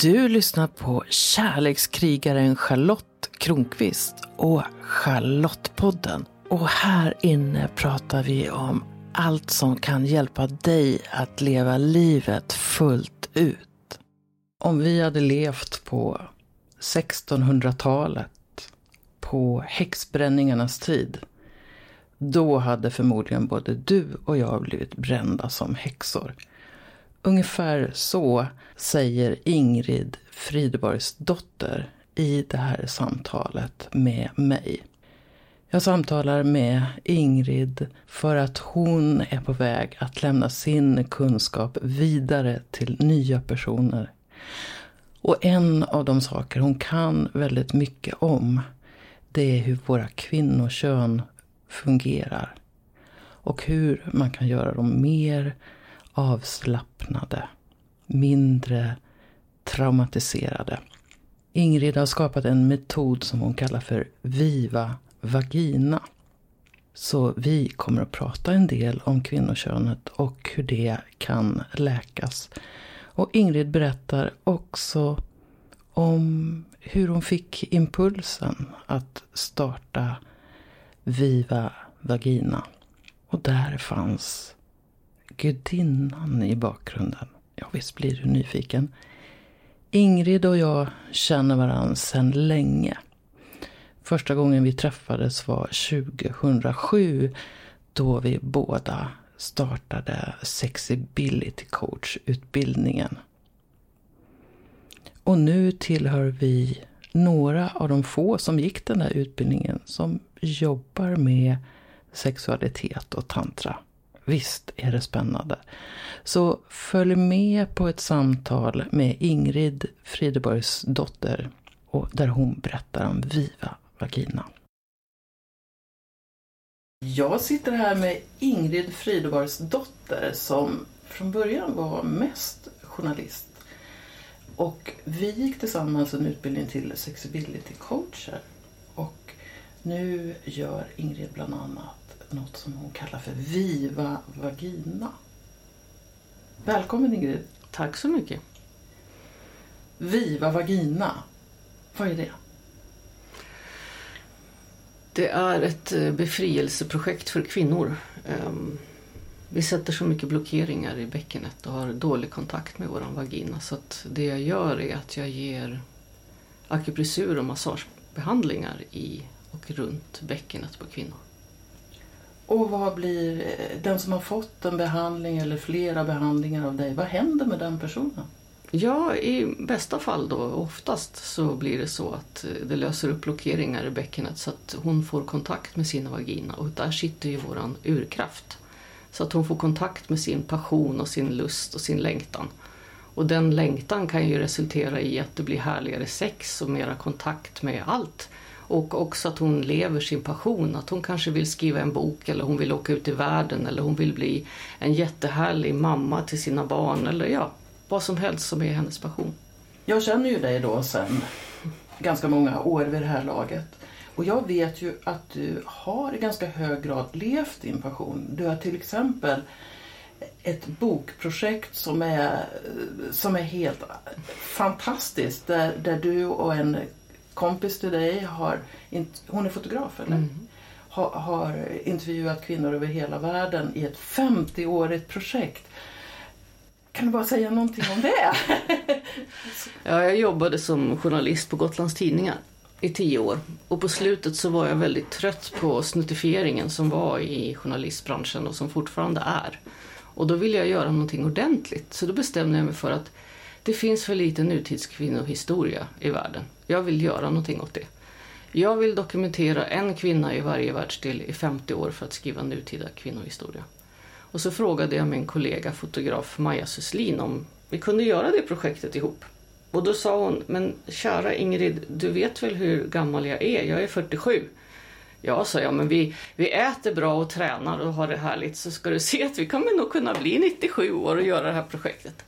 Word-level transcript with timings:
Du 0.00 0.28
lyssnar 0.28 0.66
på 0.66 1.04
kärlekskrigaren 1.08 2.56
Charlotte 2.56 3.30
Kronqvist 3.38 4.14
och 4.36 4.62
Charlottepodden. 4.82 6.26
Och 6.48 6.68
här 6.68 7.14
inne 7.20 7.68
pratar 7.76 8.22
vi 8.22 8.50
om 8.50 8.84
allt 9.12 9.50
som 9.50 9.76
kan 9.76 10.06
hjälpa 10.06 10.46
dig 10.46 10.98
att 11.10 11.40
leva 11.40 11.78
livet 11.78 12.52
fullt 12.52 13.28
ut. 13.34 13.98
Om 14.58 14.78
vi 14.78 15.02
hade 15.02 15.20
levt 15.20 15.84
på 15.84 16.20
1600-talet, 16.80 18.72
på 19.20 19.64
häxbränningarnas 19.66 20.78
tid, 20.78 21.18
då 22.18 22.58
hade 22.58 22.90
förmodligen 22.90 23.46
både 23.46 23.74
du 23.74 24.06
och 24.24 24.38
jag 24.38 24.62
blivit 24.62 24.96
brända 24.96 25.48
som 25.48 25.74
häxor. 25.74 26.34
Ungefär 27.22 27.90
så 27.94 28.46
säger 28.76 29.36
Ingrid 29.44 30.16
Fridborgs 30.30 31.16
dotter 31.16 31.90
i 32.14 32.44
det 32.48 32.56
här 32.56 32.86
samtalet 32.86 33.88
med 33.92 34.28
mig. 34.34 34.82
Jag 35.68 35.82
samtalar 35.82 36.42
med 36.42 36.82
Ingrid 37.04 37.86
för 38.06 38.36
att 38.36 38.58
hon 38.58 39.20
är 39.20 39.40
på 39.40 39.52
väg 39.52 39.96
att 39.98 40.22
lämna 40.22 40.50
sin 40.50 41.04
kunskap 41.04 41.78
vidare 41.82 42.62
till 42.70 42.96
nya 43.00 43.40
personer. 43.40 44.10
Och 45.20 45.44
en 45.44 45.84
av 45.84 46.04
de 46.04 46.20
saker 46.20 46.60
hon 46.60 46.74
kan 46.74 47.28
väldigt 47.32 47.72
mycket 47.72 48.14
om, 48.18 48.60
det 49.32 49.58
är 49.58 49.62
hur 49.62 49.78
våra 49.86 50.08
kvinnokön 50.08 51.22
fungerar. 51.68 52.54
Och 53.42 53.64
hur 53.64 54.02
man 54.12 54.30
kan 54.30 54.48
göra 54.48 54.74
dem 54.74 55.02
mer 55.02 55.54
avslappnade, 56.20 57.48
mindre 58.06 58.96
traumatiserade. 59.64 60.78
Ingrid 61.52 61.96
har 61.96 62.06
skapat 62.06 62.44
en 62.44 62.68
metod 62.68 63.24
som 63.24 63.40
hon 63.40 63.54
kallar 63.54 63.80
för 63.80 64.08
Viva 64.22 64.94
Vagina. 65.20 66.02
Så 66.94 67.34
vi 67.36 67.68
kommer 67.68 68.02
att 68.02 68.12
prata 68.12 68.52
en 68.52 68.66
del 68.66 69.00
om 69.04 69.22
kvinnokönet 69.22 70.08
och 70.08 70.50
hur 70.54 70.62
det 70.62 70.96
kan 71.18 71.62
läkas. 71.72 72.50
Och 72.98 73.30
Ingrid 73.32 73.70
berättar 73.70 74.34
också 74.44 75.22
om 75.92 76.64
hur 76.80 77.08
hon 77.08 77.22
fick 77.22 77.72
impulsen 77.72 78.66
att 78.86 79.22
starta 79.34 80.16
Viva 81.04 81.72
Vagina. 82.00 82.64
Och 83.26 83.40
där 83.40 83.78
fanns 83.78 84.54
gudinnan 85.40 86.42
i 86.42 86.56
bakgrunden. 86.56 87.28
Ja, 87.56 87.66
visst 87.72 87.94
blir 87.94 88.16
du 88.16 88.24
nyfiken. 88.24 88.92
Ingrid 89.90 90.44
och 90.44 90.58
jag 90.58 90.88
känner 91.10 91.56
varandra 91.56 91.94
sedan 91.94 92.30
länge. 92.30 92.98
Första 94.02 94.34
gången 94.34 94.64
vi 94.64 94.72
träffades 94.72 95.48
var 95.48 95.68
2007 96.40 97.34
då 97.92 98.20
vi 98.20 98.38
båda 98.42 99.08
startade 99.36 100.34
Sexibility 100.42 101.64
Coach-utbildningen. 101.64 103.18
Och 105.24 105.38
nu 105.38 105.72
tillhör 105.72 106.24
vi 106.24 106.82
några 107.12 107.68
av 107.68 107.88
de 107.88 108.02
få 108.02 108.38
som 108.38 108.60
gick 108.60 108.84
den 108.84 109.00
här 109.00 109.10
utbildningen 109.10 109.80
som 109.84 110.20
jobbar 110.40 111.16
med 111.16 111.56
sexualitet 112.12 113.14
och 113.14 113.28
tantra. 113.28 113.76
Visst 114.30 114.70
är 114.76 114.92
det 114.92 115.00
spännande. 115.00 115.58
Så 116.24 116.60
följ 116.68 117.16
med 117.16 117.74
på 117.74 117.88
ett 117.88 118.00
samtal 118.00 118.84
med 118.90 119.16
Ingrid 119.20 119.86
Frideborgs 120.02 120.82
dotter 120.82 121.50
och 121.86 122.08
där 122.12 122.26
hon 122.26 122.60
berättar 122.60 123.06
om 123.06 123.20
Viva 123.20 123.76
Vagina. 123.98 124.44
Jag 127.04 127.40
sitter 127.40 127.72
här 127.72 127.94
med 127.96 128.20
Ingrid 128.38 128.92
Frideborgs 128.92 129.58
dotter 129.58 130.30
som 130.34 130.86
från 131.04 131.32
början 131.32 131.74
var 131.74 132.02
mest 132.02 132.68
journalist. 132.82 133.46
Och 134.56 134.92
vi 135.04 135.30
gick 135.30 135.60
tillsammans 135.60 136.14
en 136.14 136.26
utbildning 136.26 136.66
till 136.66 136.92
sexability 136.96 137.74
coacher. 137.78 138.40
Och 138.94 139.34
nu 139.82 140.34
gör 140.44 140.86
Ingrid 140.96 141.28
bland 141.34 141.54
annat 141.54 141.99
något 142.32 142.56
som 142.56 142.72
hon 142.72 142.90
kallar 142.90 143.18
för 143.18 143.32
Viva 143.32 144.18
Vagina. 144.34 145.12
Välkommen 146.64 147.14
Ingrid! 147.14 147.44
Tack 147.70 147.96
så 147.96 148.08
mycket! 148.08 148.40
Viva 149.98 150.50
Vagina, 150.50 151.22
vad 151.96 152.08
är 152.08 152.14
det? 152.14 152.30
Det 155.12 155.28
är 155.28 155.62
ett 155.62 155.92
eh, 155.92 156.12
befrielseprojekt 156.12 157.28
för 157.30 157.42
kvinnor. 157.42 157.96
Ehm, 158.26 158.78
vi 159.48 159.62
sätter 159.62 159.92
så 159.92 160.04
mycket 160.04 160.28
blockeringar 160.28 160.98
i 160.98 161.06
bäckenet 161.06 161.66
och 161.66 161.72
har 161.72 161.92
dålig 161.92 162.30
kontakt 162.30 162.78
med 162.78 162.88
våran 162.88 163.14
vagina 163.14 163.60
så 163.60 163.74
att 163.74 164.06
det 164.10 164.24
jag 164.24 164.40
gör 164.40 164.80
är 164.80 164.96
att 164.96 165.16
jag 165.16 165.28
ger 165.28 165.80
akupressur 166.68 167.38
och 167.38 167.44
massagebehandlingar 167.44 168.84
i 168.90 169.22
och 169.50 169.70
runt 169.70 170.20
bäckenet 170.20 170.78
på 170.78 170.86
kvinnor. 170.86 171.16
Och 172.50 172.70
vad 172.70 172.94
blir 172.94 173.40
eh, 173.40 173.82
den 173.82 173.98
som 173.98 174.12
har 174.12 174.20
fått 174.20 174.64
en 174.64 174.76
behandling 174.76 175.38
eller 175.38 175.56
flera 175.56 176.04
behandlingar 176.04 176.66
av 176.66 176.76
dig, 176.76 176.94
vad 176.94 177.06
händer 177.06 177.46
med 177.46 177.58
den 177.58 177.78
personen? 177.78 178.24
Ja, 178.70 179.16
i 179.16 179.54
bästa 179.58 179.98
fall 179.98 180.28
då, 180.28 180.36
oftast 180.36 181.16
så 181.16 181.54
blir 181.54 181.78
det 181.78 181.86
så 181.86 182.12
att 182.12 182.44
eh, 182.44 182.66
det 182.66 182.76
löser 182.76 183.08
upp 183.08 183.20
blockeringar 183.20 183.84
i 183.86 183.90
bäckenet 183.90 184.38
så 184.38 184.50
att 184.50 184.76
hon 184.82 185.04
får 185.04 185.22
kontakt 185.22 185.76
med 185.76 185.86
sin 185.86 186.10
vagina 186.10 186.54
och 186.54 186.68
där 186.68 186.90
sitter 186.90 187.28
ju 187.28 187.36
våran 187.36 187.76
urkraft. 187.84 188.58
Så 189.12 189.24
att 189.24 189.32
hon 189.32 189.44
får 189.44 189.56
kontakt 189.56 190.08
med 190.08 190.20
sin 190.20 190.42
passion 190.42 191.00
och 191.00 191.08
sin 191.08 191.28
lust 191.28 191.74
och 191.74 191.80
sin 191.80 191.98
längtan. 191.98 192.48
Och 193.14 193.26
den 193.26 193.54
längtan 193.54 194.06
kan 194.06 194.28
ju 194.28 194.38
resultera 194.38 195.00
i 195.00 195.18
att 195.18 195.36
det 195.36 195.42
blir 195.42 195.58
härligare 195.58 196.06
sex 196.06 196.62
och 196.62 196.70
mera 196.70 196.94
kontakt 196.94 197.62
med 197.62 197.82
allt. 197.86 198.28
Och 198.70 199.00
också 199.02 199.28
att 199.28 199.38
hon 199.38 199.62
lever 199.62 200.00
sin 200.00 200.22
passion, 200.22 200.76
att 200.76 200.90
hon 200.90 201.02
kanske 201.02 201.30
vill 201.30 201.50
skriva 201.50 201.80
en 201.80 201.92
bok 201.92 202.28
eller 202.28 202.44
hon 202.44 202.56
vill 202.56 202.72
åka 202.72 202.92
ut 202.92 203.08
i 203.08 203.12
världen 203.12 203.66
eller 203.66 203.82
hon 203.82 203.94
vill 203.94 204.12
bli 204.12 204.46
en 204.78 204.92
jättehärlig 204.92 205.74
mamma 205.74 206.22
till 206.22 206.42
sina 206.42 206.66
barn 206.66 207.06
eller 207.06 207.26
ja, 207.26 207.50
vad 207.88 208.02
som 208.02 208.16
helst 208.16 208.48
som 208.48 208.62
är 208.62 208.72
hennes 208.72 208.98
passion. 208.98 209.32
Jag 209.84 210.02
känner 210.02 210.30
ju 210.30 210.38
dig 210.38 210.60
då 210.60 210.82
sen 210.82 211.22
ganska 211.98 212.28
många 212.28 212.60
år 212.60 212.84
vid 212.84 213.02
det 213.02 213.06
här 213.06 213.24
laget. 213.24 213.66
Och 214.14 214.24
jag 214.24 214.46
vet 214.46 214.82
ju 214.82 214.94
att 215.04 215.30
du 215.32 215.62
har 215.64 216.14
i 216.14 216.18
ganska 216.18 216.46
hög 216.46 216.82
grad 216.82 217.06
levt 217.12 217.62
din 217.62 217.82
passion. 217.82 218.26
Du 218.30 218.46
har 218.46 218.56
till 218.56 218.76
exempel 218.76 219.40
ett 220.42 220.66
bokprojekt 220.66 221.76
som 221.76 222.02
är, 222.02 222.44
som 223.12 223.36
är 223.36 223.42
helt 223.42 223.82
fantastiskt. 224.36 225.46
Där, 225.46 225.72
där 225.82 225.98
du 226.02 226.26
och 226.26 226.54
en 226.54 226.76
kompis 227.40 227.78
till 227.78 227.90
dig 227.90 228.20
har, 228.20 228.58
hon 229.26 229.46
är 229.46 229.50
fotograf 229.50 230.00
eller? 230.00 230.16
Mm. 230.16 230.28
Har, 230.88 231.10
har 231.10 231.68
intervjuat 231.84 232.46
kvinnor 232.46 232.74
över 232.74 232.86
hela 232.86 233.18
världen 233.18 233.72
i 233.74 233.84
ett 233.84 233.98
50-årigt 233.98 235.06
projekt. 235.08 235.68
Kan 236.92 237.06
du 237.06 237.12
bara 237.12 237.24
säga 237.24 237.50
någonting 237.50 237.84
om 237.94 238.00
det? 238.00 238.32
ja, 239.84 240.02
jag 240.02 240.16
jobbade 240.16 240.58
som 240.58 240.96
journalist 240.96 241.50
på 241.50 241.56
Gotlands 241.56 241.94
Tidningar 241.94 242.36
i 242.80 242.88
tio 242.88 243.18
år. 243.18 243.38
Och 243.68 243.80
på 243.80 243.88
slutet 243.88 244.36
så 244.36 244.48
var 244.48 244.68
jag 244.68 244.76
väldigt 244.76 245.10
trött 245.10 245.52
på 245.60 245.82
snuttifieringen 245.82 246.70
som 246.70 246.88
var 246.88 247.18
i 247.18 247.54
journalistbranschen 247.54 248.46
och 248.46 248.54
som 248.54 248.70
fortfarande 248.70 249.20
är. 249.20 249.60
Och 250.14 250.26
då 250.26 250.34
ville 250.34 250.58
jag 250.58 250.68
göra 250.68 250.92
någonting 250.92 251.24
ordentligt. 251.24 251.94
Så 251.94 252.06
då 252.06 252.12
bestämde 252.12 252.58
jag 252.58 252.64
mig 252.64 252.74
för 252.74 252.90
att 252.90 253.10
det 253.70 253.74
finns 253.74 254.04
för 254.04 254.14
lite 254.14 254.42
nutidskvinnohistoria 254.42 255.86
i 256.00 256.10
världen. 256.10 256.42
Jag 256.66 256.82
vill 256.82 257.02
göra 257.02 257.28
någonting 257.28 257.60
åt 257.60 257.74
det. 257.74 257.86
Jag 258.52 258.76
vill 258.76 258.94
dokumentera 258.94 259.66
en 259.66 259.94
kvinna 259.94 260.34
i 260.34 260.40
varje 260.40 260.72
världsdel 260.72 261.22
i 261.22 261.32
50 261.32 261.74
år 261.74 261.90
för 261.90 262.06
att 262.06 262.12
skriva 262.12 262.42
nutida 262.42 262.88
kvinnohistoria. 262.94 263.64
Och 264.10 264.40
så 264.40 264.50
frågade 264.50 264.96
jag 264.96 265.06
min 265.06 265.26
kollega 265.26 265.72
fotograf 265.72 266.38
Maja 266.38 266.66
Suslin 266.66 267.20
om 267.20 267.46
vi 267.68 267.78
kunde 267.78 268.02
göra 268.02 268.30
det 268.30 268.42
projektet 268.42 268.96
ihop. 268.96 269.24
Och 269.70 269.82
då 269.82 269.94
sa 269.94 270.18
hon, 270.24 270.42
men 270.46 270.74
kära 270.88 271.34
Ingrid, 271.34 271.84
du 271.88 272.08
vet 272.08 272.42
väl 272.42 272.54
hur 272.54 272.88
gammal 272.88 273.26
jag 273.26 273.42
är? 273.42 273.64
Jag 273.64 273.82
är 273.82 273.86
47. 273.86 274.44
Ja, 275.22 275.44
sa 275.44 275.60
jag, 275.60 275.74
men 275.74 275.88
vi, 275.88 276.14
vi 276.36 276.50
äter 276.50 276.94
bra 276.94 277.14
och 277.14 277.30
tränar 277.30 277.78
och 277.78 277.94
har 277.94 278.08
det 278.08 278.16
härligt 278.16 278.56
så 278.56 278.70
ska 278.70 278.90
du 278.90 279.00
se 279.00 279.24
att 279.24 279.38
vi 279.38 279.46
kommer 279.46 279.76
nog 279.76 279.92
kunna 279.92 280.14
bli 280.14 280.38
97 280.38 280.92
år 280.92 281.16
och 281.16 281.22
göra 281.22 281.46
det 281.46 281.52
här 281.52 281.62
projektet. 281.62 282.24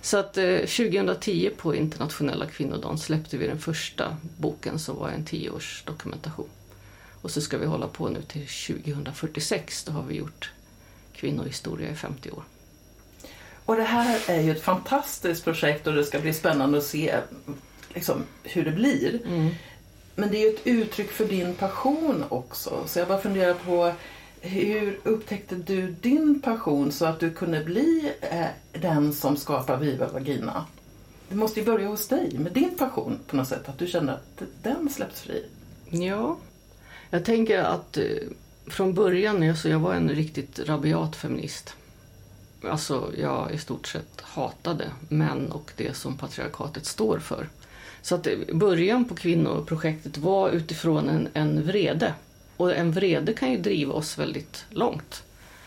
Så 0.00 0.16
att 0.16 0.38
eh, 0.38 0.56
2010 0.56 1.50
på 1.56 1.74
internationella 1.74 2.46
kvinnodagen 2.46 2.98
släppte 2.98 3.36
vi 3.36 3.46
den 3.46 3.58
första 3.58 4.16
boken 4.36 4.78
som 4.78 4.96
var 4.96 5.08
en 5.08 5.24
tioårs 5.24 5.82
dokumentation. 5.86 6.48
Och 7.22 7.30
så 7.30 7.40
ska 7.40 7.58
vi 7.58 7.66
hålla 7.66 7.86
på 7.86 8.08
nu 8.08 8.22
till 8.22 8.46
2046, 8.76 9.84
då 9.84 9.92
har 9.92 10.02
vi 10.02 10.14
gjort 10.14 10.50
kvinnohistoria 11.12 11.90
i 11.90 11.94
50 11.94 12.30
år. 12.30 12.42
Och 13.64 13.76
det 13.76 13.82
här 13.82 14.20
är 14.26 14.40
ju 14.40 14.52
ett 14.52 14.62
fantastiskt 14.62 15.44
projekt 15.44 15.86
och 15.86 15.94
det 15.94 16.04
ska 16.04 16.18
bli 16.18 16.34
spännande 16.34 16.78
att 16.78 16.84
se 16.84 17.16
liksom, 17.94 18.24
hur 18.42 18.64
det 18.64 18.70
blir. 18.70 19.20
Mm. 19.26 19.50
Men 20.14 20.30
det 20.30 20.36
är 20.36 20.40
ju 20.40 20.54
ett 20.54 20.66
uttryck 20.66 21.10
för 21.10 21.24
din 21.24 21.54
passion 21.54 22.24
också. 22.28 22.82
Så 22.86 22.98
jag 22.98 23.08
bara 23.08 23.20
funderar 23.20 23.54
på 23.54 23.92
hur 24.40 25.00
upptäckte 25.04 25.54
du 25.54 25.94
din 26.00 26.40
passion 26.40 26.92
så 26.92 27.06
att 27.06 27.20
du 27.20 27.30
kunde 27.30 27.64
bli 27.64 28.12
eh, 28.20 28.46
den 28.80 29.12
som 29.12 29.36
skapar 29.36 29.76
Viva 29.76 30.08
Vagina? 30.08 30.66
Det 31.28 31.34
måste 31.34 31.60
ju 31.60 31.66
börja 31.66 31.88
hos 31.88 32.08
dig 32.08 32.38
med 32.38 32.52
din 32.52 32.76
passion 32.78 33.18
på 33.26 33.36
något 33.36 33.48
sätt. 33.48 33.68
Att 33.68 33.78
du 33.78 33.86
kände 33.86 34.12
att 34.12 34.42
den 34.62 34.90
släpps 34.90 35.20
fri. 35.20 35.44
Ja, 35.90 36.36
jag 37.10 37.24
tänker 37.24 37.58
att 37.58 37.96
eh, 37.96 38.04
från 38.66 38.94
början, 38.94 39.48
alltså 39.48 39.68
jag 39.68 39.78
var 39.78 39.94
en 39.94 40.08
riktigt 40.08 40.58
rabiat 40.58 41.16
feminist. 41.16 41.74
Alltså 42.64 43.12
jag 43.18 43.52
i 43.54 43.58
stort 43.58 43.86
sett 43.86 44.20
hatade 44.20 44.90
män 45.08 45.52
och 45.52 45.72
det 45.76 45.96
som 45.96 46.16
patriarkatet 46.16 46.86
står 46.86 47.18
för. 47.18 47.48
Så 48.02 48.14
att 48.14 48.26
eh, 48.26 48.38
början 48.52 49.04
på 49.04 49.14
kvinnoprojektet 49.14 50.18
var 50.18 50.50
utifrån 50.50 51.08
en, 51.08 51.28
en 51.32 51.66
vrede. 51.66 52.14
Och 52.58 52.76
en 52.76 52.92
vrede 52.92 53.32
kan 53.32 53.50
ju 53.50 53.58
driva 53.58 53.92
oss 53.92 54.18
väldigt 54.18 54.64
långt. 54.70 55.22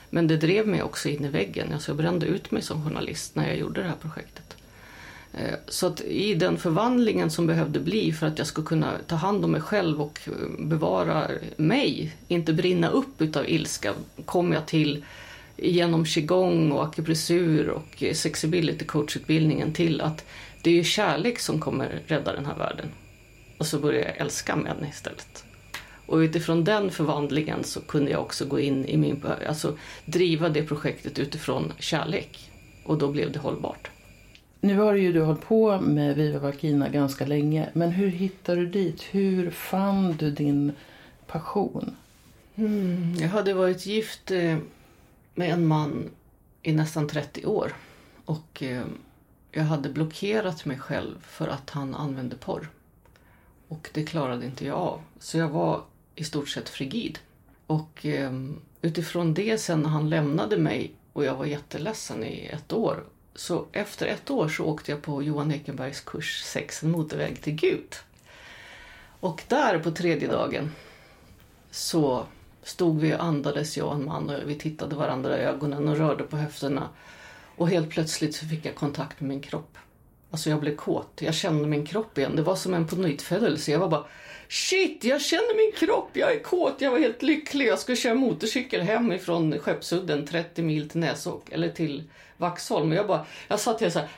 Men 0.10 0.28
det 0.28 0.38
drev 0.38 0.68
mig 0.68 0.84
också 0.84 1.10
in 1.10 1.26
i 1.26 1.30
väggen. 1.30 1.74
Alltså 1.74 1.92
jag 1.92 1.98
brände 1.98 2.26
ut 2.26 2.52
mig 2.52 2.62
som 2.62 2.84
journalist 2.84 3.36
när 3.36 3.48
jag 3.48 3.58
gjorde 3.58 3.82
det 3.82 3.88
här 3.88 3.96
projektet. 4.02 4.56
Eh, 5.34 5.56
så 5.68 5.88
att 5.88 6.02
i 6.02 6.34
den 6.34 6.58
förvandlingen 6.58 7.32
som 7.32 7.48
behövde 7.48 7.80
bli 7.80 8.14
för 8.14 8.28
att 8.28 8.38
jag 8.38 8.48
skulle 8.48 8.68
kunna 8.68 8.94
ta 9.08 9.16
hand 9.16 9.46
om 9.46 9.52
mig 9.52 9.62
själv 9.62 10.02
och 10.02 10.20
eh, 10.26 10.66
bevara 10.66 11.28
mig, 11.58 12.16
inte 12.28 12.54
brinna 12.54 12.90
upp 12.90 13.22
utav 13.22 13.50
ilska, 13.50 13.94
kom 14.26 14.54
jag 14.54 14.66
till 14.66 15.06
genom 15.58 16.06
qigong 16.06 16.72
och 16.72 16.84
akupressur 16.84 17.70
och 17.70 18.04
sexability 18.14 18.86
coachutbildningen 18.86 19.74
till 19.74 20.02
att 20.02 20.26
det 20.62 20.80
är 20.80 20.84
kärlek 20.84 21.40
som 21.40 21.60
kommer 21.60 22.02
rädda 22.08 22.34
den 22.34 22.46
här 22.46 22.58
världen. 22.58 22.92
Och 23.58 23.68
så 23.68 23.80
började 23.80 24.08
jag 24.08 24.18
älska 24.18 24.56
män 24.56 24.86
istället. 24.90 25.46
Och 26.12 26.18
utifrån 26.18 26.64
den 26.64 26.92
förvandlingen 26.92 27.64
så 27.64 27.82
kunde 27.82 28.12
jag 28.12 28.22
också 28.22 28.46
gå 28.46 28.60
in 28.60 28.86
i 28.86 28.98
min, 28.98 29.26
alltså 29.48 29.78
driva 30.06 30.50
det 30.50 30.64
projektet 30.64 31.20
utifrån 31.20 31.74
kärlek. 31.80 32.52
Och 32.84 32.98
då 32.98 33.08
blev 33.08 33.32
det 33.32 33.40
hållbart. 33.40 33.90
Nu 34.62 34.78
har 34.78 34.94
ju 34.94 35.14
du 35.14 35.22
hållit 35.22 35.42
på 35.42 35.82
med 35.82 36.16
Viva 36.16 36.40
Vagina 36.40 36.90
ganska 36.90 37.26
länge. 37.26 37.70
Men 37.74 37.92
hur 37.92 38.08
hittade 38.08 38.62
du 38.62 38.68
dit? 38.68 39.02
Hur 39.12 39.52
fann 39.52 40.16
du 40.20 40.32
din 40.32 40.72
passion? 41.28 41.96
Mm, 42.56 43.16
jag 43.16 43.30
hade 43.30 43.54
varit 43.54 43.86
gift 43.86 44.32
eh, 44.32 44.58
med 45.36 45.50
en 45.50 45.68
man 45.68 46.10
i 46.62 46.72
nästan 46.72 47.08
30 47.08 47.46
år. 47.46 47.74
Och 48.26 48.64
eh, 48.64 48.84
jag 49.52 49.64
hade 49.64 49.90
blockerat 49.90 50.66
mig 50.66 50.80
själv 50.80 51.16
för 51.22 51.48
att 51.48 51.70
han 51.70 51.96
använde 51.96 52.36
porr. 52.36 52.70
Och 53.68 53.90
det 53.94 54.04
klarade 54.04 54.46
inte 54.46 54.66
jag 54.66 54.78
av. 54.78 55.02
Så 55.20 55.38
jag 55.38 55.50
var 55.50 55.82
i 56.16 56.24
stort 56.24 56.50
sett 56.50 56.70
frigid. 56.70 57.20
Och 57.68 58.06
ehm, 58.06 58.62
utifrån 58.82 59.34
det 59.34 59.58
sen 59.58 59.82
när 59.82 59.90
han 59.90 60.10
lämnade 60.10 60.58
mig 60.58 60.94
och 61.14 61.26
jag 61.26 61.36
var 61.36 61.46
jätteledsen 61.46 62.24
i 62.24 62.50
ett 62.54 62.74
år. 62.74 63.04
Så 63.36 63.66
efter 63.72 64.08
ett 64.08 64.30
år 64.30 64.50
så 64.50 64.66
åkte 64.66 64.92
jag 64.92 65.02
på 65.02 65.24
Johan 65.24 65.52
Ekenbergs 65.52 66.02
kurs 66.02 66.44
6, 66.44 66.84
en 66.84 66.92
motorväg 66.92 67.42
till 67.42 67.54
Gud. 67.54 67.96
Och 69.20 69.44
där 69.48 69.80
på 69.80 69.92
tredje 69.92 70.28
dagen 70.28 70.72
så 71.72 72.26
stod 72.64 73.00
vi 73.00 73.14
och 73.14 73.24
andades, 73.24 73.78
jag 73.78 73.88
och 73.88 73.96
en 73.96 74.06
man, 74.06 74.30
och 74.30 74.50
vi 74.50 74.56
tittade 74.56 74.96
varandra 74.96 75.38
i 75.38 75.42
ögonen 75.42 75.88
och 75.88 75.98
rörde 75.98 76.24
på 76.24 76.38
höfterna. 76.38 76.90
Och 77.56 77.70
helt 77.70 77.90
plötsligt 77.90 78.36
så 78.36 78.46
fick 78.46 78.66
jag 78.66 78.76
kontakt 78.76 79.20
med 79.20 79.30
min 79.30 79.42
kropp. 79.42 79.78
Alltså 80.32 80.50
jag 80.50 80.60
blev 80.60 80.76
kåt. 80.76 81.22
Jag 81.22 81.34
kände 81.34 81.68
min 81.68 81.86
kropp 81.86 82.18
igen. 82.18 82.36
Det 82.36 82.42
var 82.42 82.56
som 82.56 82.74
en 82.74 82.88
pånyttfödelse. 82.88 83.72
Jag 83.72 83.80
var 83.80 83.90
bara 83.90 84.06
Shit, 84.52 85.04
jag 85.04 85.22
känner 85.22 85.56
min 85.56 85.72
kropp, 85.72 86.10
jag 86.14 86.34
är 86.34 86.40
kåt, 86.40 86.76
jag 86.82 86.92
var 86.92 87.00
helt 87.00 87.22
lycklig. 87.22 87.68
Jag 87.68 87.80
skulle 87.80 87.98
köra 87.98 88.14
motorcykel 88.14 88.82
hem 88.82 89.12
ifrån 89.12 89.60
Skeppsudden 89.60 90.28
30 90.28 90.62
mil 90.62 90.90
till 90.90 91.00
Näsåk, 91.00 91.50
eller 91.52 91.70
till 91.70 92.04
Vaxholm. 92.38 92.90
Och 92.90 92.96
jag 92.96 93.08
bara, 93.08 93.26
jag 93.48 93.60
satt 93.60 93.82
helt 93.82 93.94
så 93.94 94.00
här 94.00 94.10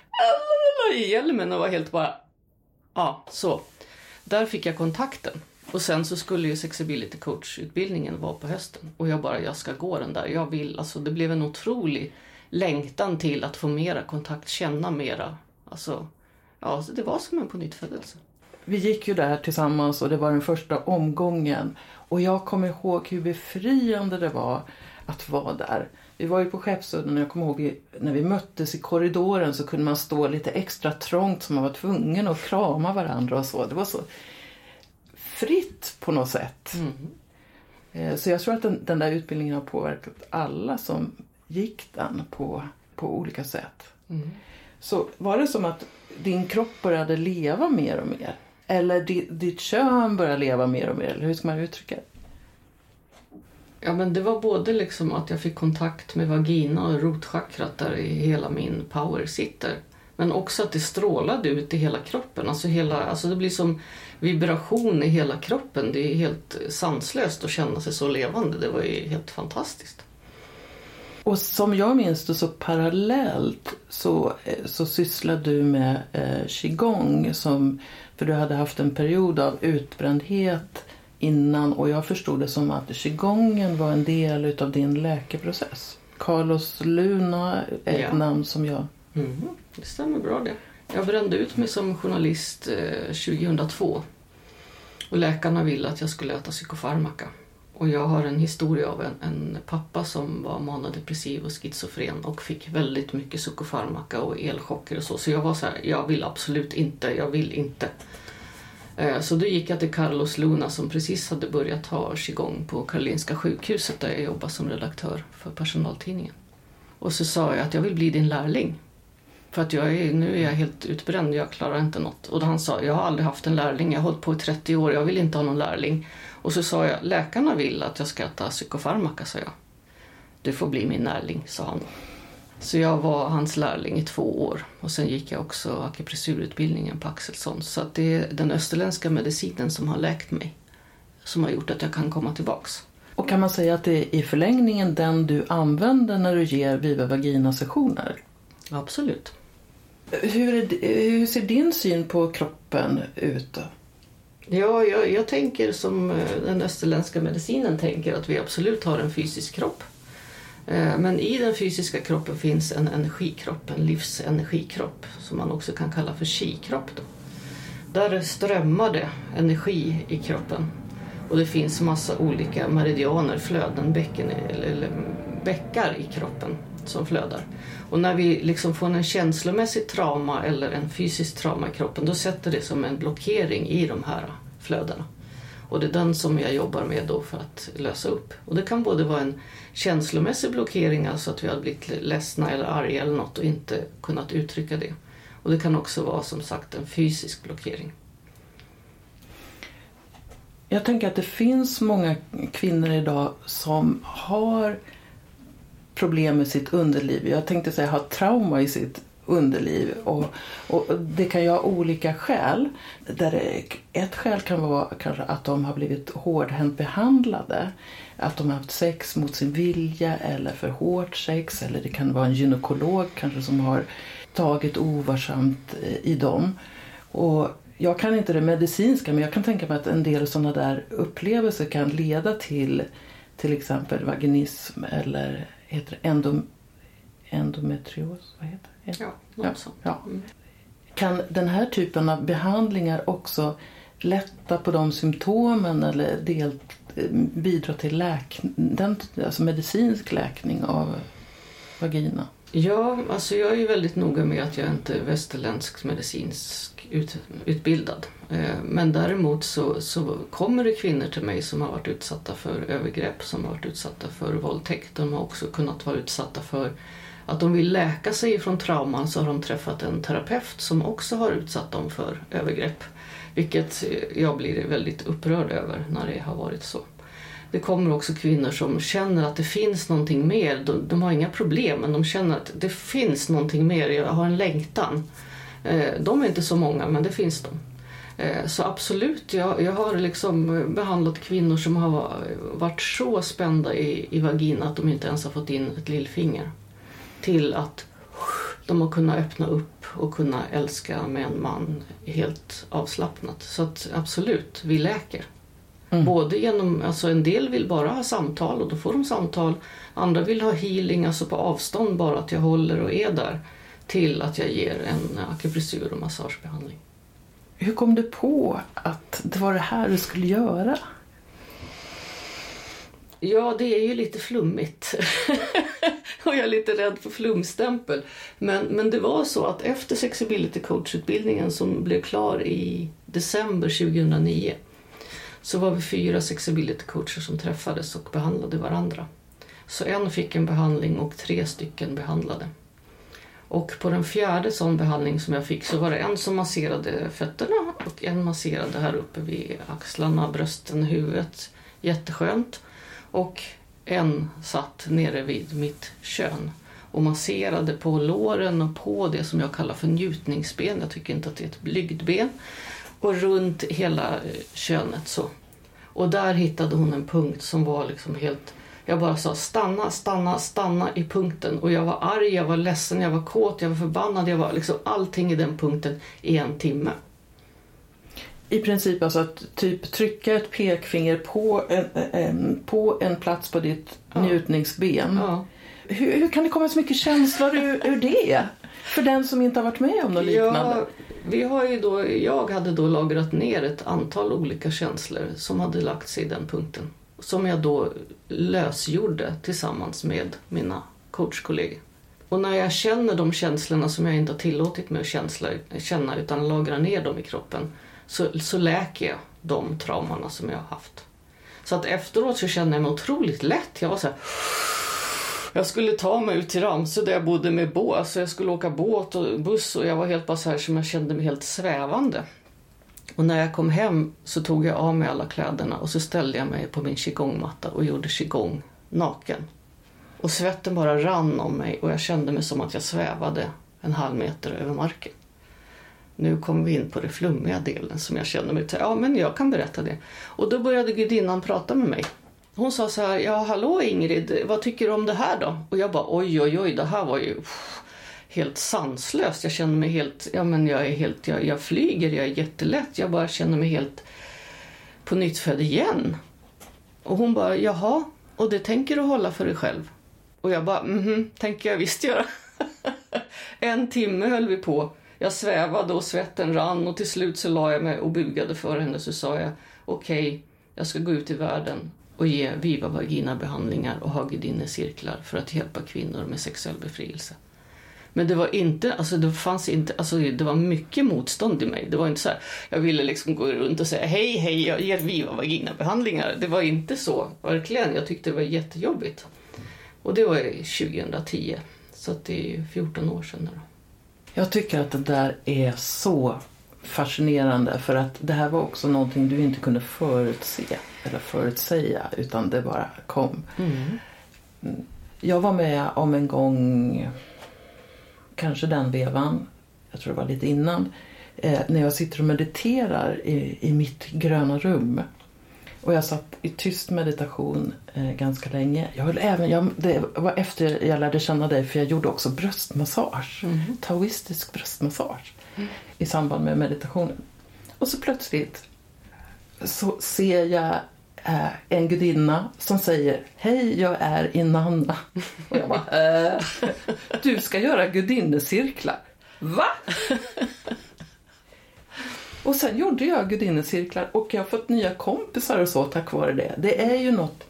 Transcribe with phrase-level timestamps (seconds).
[0.95, 2.15] i hjälmen och var helt bara,
[2.93, 3.61] ja, så.
[4.23, 5.41] Där fick jag kontakten.
[5.71, 8.91] Och sen så skulle ju sexability coach-utbildningen vara på hösten.
[8.97, 10.27] Och jag bara, jag ska gå den där.
[10.27, 12.13] Jag vill, alltså det blev en otrolig
[12.49, 15.37] längtan till att få mera kontakt, känna mera.
[15.65, 16.07] Alltså,
[16.59, 18.17] ja, det var som en pånyttfödelse
[18.65, 21.77] vi gick ju där tillsammans och det var den första omgången.
[22.09, 24.61] Och jag kommer ihåg hur befriande det var
[25.05, 25.89] att vara där.
[26.17, 29.67] Vi var ju på Skeppsudden och jag kommer ihåg när vi möttes i korridoren så
[29.67, 33.65] kunde man stå lite extra trångt så man var tvungen att krama varandra och så.
[33.65, 33.99] Det var så
[35.15, 36.73] fritt på något sätt.
[36.73, 38.17] Mm.
[38.17, 41.11] Så jag tror att den, den, där utbildningen har påverkat alla som
[41.47, 42.63] gick den på,
[42.95, 43.83] på olika sätt.
[44.09, 44.31] Mm.
[44.79, 45.85] Så var det som att
[46.17, 48.35] din kropp började leva mer och mer?
[48.67, 51.05] Eller ditt, ditt kön börjar leva mer och mer?
[51.07, 52.01] Eller hur ska man uttrycka det?
[53.79, 57.95] Ja, men det var både liksom att jag fick kontakt med vagina och rotchakrat där
[57.95, 59.75] i hela min power sitter.
[60.15, 62.49] Men också att det strålade ut i hela kroppen.
[62.49, 63.81] Alltså, hela, alltså det blir som
[64.19, 65.91] vibration i hela kroppen.
[65.91, 68.57] Det är helt sanslöst att känna sig så levande.
[68.57, 70.03] Det var ju helt fantastiskt.
[71.23, 74.33] Och som jag minns det så parallellt så,
[74.65, 77.79] så sysslade du med eh, qigong som
[78.17, 80.85] för du hade haft en period av utbrändhet
[81.19, 85.97] innan och jag förstod det som att qigongen var en del utav din läkeprocess.
[86.17, 88.07] Carlos Luna är ja.
[88.07, 88.87] ett namn som jag...
[89.13, 89.41] Mm,
[89.75, 90.53] det stämmer bra det.
[90.95, 94.03] Jag brände ut mig som journalist eh, 2002
[95.09, 97.27] och läkarna ville att jag skulle äta psykofarmaka.
[97.83, 102.41] Och jag har en historia av en, en pappa som var manodepressiv och schizofren och
[102.41, 105.17] fick väldigt mycket psykofarmaka och elchocker och så.
[105.17, 107.89] Så jag var så här, jag vill absolut inte, jag vill inte.
[108.97, 112.81] Eh, så då gick jag till Carlos Luna som precis hade börjat ha qigong på
[112.81, 116.33] Karolinska sjukhuset där jag jobbar som redaktör för personaltidningen.
[116.99, 118.75] Och så sa jag att jag vill bli din lärling.
[119.51, 122.27] För att jag är, nu är jag helt utbränd, jag klarar inte något.
[122.27, 124.75] Och han sa, jag har aldrig haft en lärling, jag har hållit på i 30
[124.75, 126.07] år, jag vill inte ha någon lärling.
[126.43, 129.51] Och så sa jag, läkarna vill att jag ska ta psykofarmaka, sa jag.
[130.41, 131.79] Du får bli min lärling, sa han.
[132.59, 137.07] Så jag var hans lärling i två år och sen gick jag också akupressurutbildningen på
[137.07, 137.61] Axelsson.
[137.61, 140.55] Så att det är den österländska medicinen som har läkt mig
[141.23, 142.83] som har gjort att jag kan komma tillbaks.
[143.15, 146.77] Och kan man säga att det är i förlängningen den du använder när du ger
[146.77, 148.15] Viva Vagina-sessioner?
[148.71, 149.33] Absolut.
[150.11, 153.57] Hur, är, hur ser din syn på kroppen ut?
[154.49, 159.11] Ja, jag, jag tänker som eh, den österländska medicinen tänker att vi absolut har en
[159.11, 159.83] fysisk kropp.
[160.67, 165.91] Eh, men i den fysiska kroppen finns en energikropp, en livsenergikropp som man också kan
[165.91, 166.91] kalla för chi-kropp.
[167.93, 170.71] Där strömmar det energi i kroppen
[171.29, 174.89] och det finns massa olika meridianer, flöden, bäcken, eller
[175.43, 176.57] bäckar i kroppen
[176.89, 177.45] som flödar.
[177.89, 182.13] Och när vi liksom får en känslomässig trauma eller en fysisk trauma i kroppen då
[182.13, 185.05] sätter det som en blockering i de här flödena.
[185.69, 188.33] Och det är den som jag jobbar med då för att lösa upp.
[188.45, 189.41] Och det kan både vara en
[189.73, 194.31] känslomässig blockering, alltså att vi har blivit ledsna eller arga eller något och inte kunnat
[194.31, 194.93] uttrycka det.
[195.43, 197.91] Och det kan också vara som sagt en fysisk blockering.
[200.69, 202.15] Jag tänker att det finns många
[202.51, 204.79] kvinnor idag som har
[205.95, 207.27] problem med sitt underliv.
[207.27, 209.93] Jag tänkte säga har trauma i sitt underliv.
[210.03, 210.25] Och,
[210.67, 212.69] och det kan ju ha olika skäl.
[213.07, 217.71] Där ett skäl kan vara kanske att de har blivit hårdhänt behandlade.
[218.17, 221.63] Att de har haft sex mot sin vilja eller för hårt sex.
[221.63, 223.83] Eller det kan vara en gynekolog kanske som har
[224.33, 226.59] tagit ovarsamt eh, i dem.
[227.11, 230.51] Och jag kan inte det medicinska men jag kan tänka mig att en del sådana
[230.51, 232.83] där upplevelser kan leda till
[233.37, 236.47] till exempel vaginism eller heter det, endom,
[237.29, 238.35] endometrios.
[238.39, 238.99] Vad heter det?
[238.99, 239.75] Ja, något sånt.
[239.83, 240.01] Ja.
[240.05, 240.21] Mm.
[240.95, 243.55] Kan den här typen av behandlingar också
[243.99, 246.59] lätta på de symptomen eller del,
[247.33, 250.95] bidra till läk, den, alltså medicinsk läkning av
[251.79, 252.27] vagina?
[252.55, 257.17] Ja, alltså jag är ju väldigt noga med att jag inte är västerländsk medicinsk ut,
[257.45, 258.07] utbildad.
[258.29, 262.61] Eh, men däremot så, så kommer det kvinnor till mig som har varit utsatta för
[262.67, 264.95] övergrepp, som har varit utsatta för våldtäkt.
[264.95, 266.71] De har också kunnat vara utsatta för
[267.25, 271.15] att de vill läka sig från trauman så har de träffat en terapeut som också
[271.15, 272.83] har utsatt dem för övergrepp.
[273.35, 273.83] Vilket
[274.15, 276.79] jag blir väldigt upprörd över när det har varit så.
[277.53, 280.63] Det kommer också kvinnor som känner att det finns någonting mer.
[280.65, 283.89] De, de har inga problem men de känner att det finns någonting mer.
[283.89, 285.03] Jag har en längtan.
[285.63, 287.49] Eh, de är inte så många men det finns de.
[288.23, 292.13] Eh, så absolut, jag, jag har liksom eh, behandlat kvinnor som har
[292.53, 296.51] varit så spända i, i vagina att de inte ens har fått in ett lillfinger.
[297.21, 297.85] Till att
[298.65, 303.43] de har kunnat öppna upp och kunna älska med en man helt avslappnat.
[303.43, 305.25] Så att absolut, vi läker.
[305.93, 306.05] Mm.
[306.05, 309.53] Både genom, alltså en del vill bara ha samtal och då får de samtal.
[309.93, 313.39] Andra vill ha healing, alltså på avstånd bara att jag håller och är där.
[313.87, 316.77] Till att jag ger en akupressur och massagebehandling.
[317.57, 320.79] Hur kom du på att det var det här du skulle göra?
[323.19, 324.95] Ja, det är ju lite flummigt.
[326.23, 328.01] och jag är lite rädd för flumstämpel.
[328.37, 334.53] Men, men det var så att efter Sexability coach-utbildningen som blev klar i december 2009
[335.43, 339.07] så var vi fyra sexability coacher som träffades och behandlade varandra.
[339.67, 342.47] Så en fick en behandling och tre stycken behandlade.
[343.47, 347.09] Och på den fjärde sån behandling som jag fick så var det en som masserade
[347.09, 351.49] fötterna och en masserade här uppe vid axlarna, brösten, huvudet.
[351.81, 352.61] Jätteskönt.
[353.11, 353.41] Och
[353.85, 356.51] en satt nere vid mitt kön
[356.91, 360.79] och masserade på låren och på det som jag kallar för njutningsben.
[360.79, 362.29] Jag tycker inte att det är ett blygdben
[363.03, 365.29] och runt hela eh, könet så.
[365.83, 368.53] Och där hittade hon en punkt som var liksom helt...
[368.85, 371.59] Jag bara sa stanna, stanna, stanna i punkten.
[371.59, 374.29] Och jag var arg, jag var ledsen, jag var kåt, jag var förbannad.
[374.29, 376.91] Jag var liksom allting i den punkten i en timme.
[378.49, 383.59] I princip alltså att typ trycka ett pekfinger på en, en på en plats på
[383.59, 384.21] ditt ja.
[384.21, 385.19] njutningsben.
[385.21, 385.45] Ja.
[385.87, 388.43] Hur, hur, kan det komma så mycket känslor ur, ur det?
[388.83, 390.75] För den som inte har varit med om något liknande.
[390.75, 390.85] Ja,
[391.27, 395.81] vi har ju då, jag hade då lagrat ner ett antal olika känslor som hade
[395.81, 396.93] lagt sig i den punkten.
[397.19, 397.93] Som jag då
[398.27, 401.79] lösgjorde tillsammans med mina coachkollegor.
[402.29, 406.47] Och när jag känner de känslorna som jag inte har tillåtit mig att känna utan
[406.47, 407.71] lagrar ner dem i kroppen
[408.07, 411.05] så, så läker jag de trauman som jag har haft.
[411.63, 413.81] Så att efteråt så känner jag mig otroligt lätt.
[413.81, 414.15] Jag var så här,
[415.53, 417.97] jag skulle ta mig ut till Ramsö där jag bodde med båt.
[417.97, 420.75] Alltså jag skulle åka båt och buss och jag var helt bara så här som
[420.75, 422.23] jag kände mig helt svävande.
[423.15, 426.37] Och när jag kom hem så tog jag av mig alla kläderna och så ställde
[426.37, 429.43] jag mig på min qigongmatta och gjorde qigong naken.
[430.21, 433.47] Och svetten bara rann om mig och jag kände mig som att jag svävade
[433.81, 435.11] en halv meter över marken.
[436.15, 438.77] Nu kommer vi in på den flummiga delen som jag känner mig till.
[438.81, 439.97] Ja, men jag kan berätta det.
[440.23, 442.03] Och då började gudinnan prata med mig
[442.55, 445.57] hon sa så här, ja hallå Ingrid, vad tycker du om det här då?
[445.69, 447.81] Och jag bara oj oj oj, det här var ju pff,
[448.29, 449.43] helt sanslöst.
[449.43, 452.97] Jag känner mig helt, ja men jag är helt, jag, jag flyger, jag är jättelätt.
[452.97, 454.03] Jag bara känner mig helt
[455.05, 456.17] på nytt född igen.
[457.03, 458.03] Och hon bara, jaha,
[458.35, 459.89] och det tänker du hålla för dig själv?
[460.41, 462.25] Och jag bara, mhm, tänker jag visst göra.
[463.59, 464.91] en timme höll vi på.
[465.19, 468.79] Jag svävade och svetten rann och till slut så la jag mig och bugade för
[468.79, 469.51] henne så sa jag
[469.85, 470.39] okej, okay,
[470.75, 471.91] jag ska gå ut i världen
[472.23, 474.29] och ge Viva Vagina-behandlingar och ha
[474.65, 477.35] cirklar för att hjälpa kvinnor med sexuell befrielse.
[478.13, 481.87] Men det var inte, alltså det fanns inte, alltså det var mycket motstånd i mig.
[481.91, 482.39] Det var inte så här,
[482.69, 486.37] jag ville liksom gå runt och säga hej, hej, jag ger Viva Vagina-behandlingar.
[486.39, 487.95] Det var inte så, verkligen.
[487.95, 489.25] Jag tyckte det var jättejobbigt.
[490.03, 491.55] Och det var 2010,
[491.93, 493.59] så det är 14 år sedan då.
[494.33, 496.39] Jag tycker att det där är så
[496.83, 500.63] fascinerande för att det här var också någonting du inte kunde förutse
[501.03, 503.43] eller förutsäga utan det bara kom.
[503.57, 503.99] Mm.
[505.19, 507.09] Jag var med om en gång,
[508.35, 509.47] kanske den vevan,
[509.91, 510.93] jag tror det var lite innan,
[511.37, 515.01] eh, när jag sitter och mediterar i, i mitt gröna rum.
[515.81, 518.87] Och jag satt i tyst meditation eh, ganska länge.
[518.93, 522.29] Jag höll även, jag, det var efter jag lärde känna dig för jag gjorde också
[522.29, 523.43] bröstmassage.
[523.43, 523.77] Mm.
[523.81, 525.69] Taoistisk bröstmassage mm.
[525.97, 527.17] i samband med meditationen.
[527.77, 528.67] Och så plötsligt
[529.61, 530.75] så ser jag
[531.23, 534.97] eh, en gudinna som säger Hej, jag är Inanna.
[535.49, 536.43] Och jag bara, eh,
[537.23, 538.99] du ska göra gudinnecirklar.
[539.39, 539.67] Va?
[542.43, 546.33] Och sen gjorde jag gudinnecirklar och jag har fått nya kompisar och så tack vare
[546.33, 546.55] det.
[546.57, 547.43] Det är ju något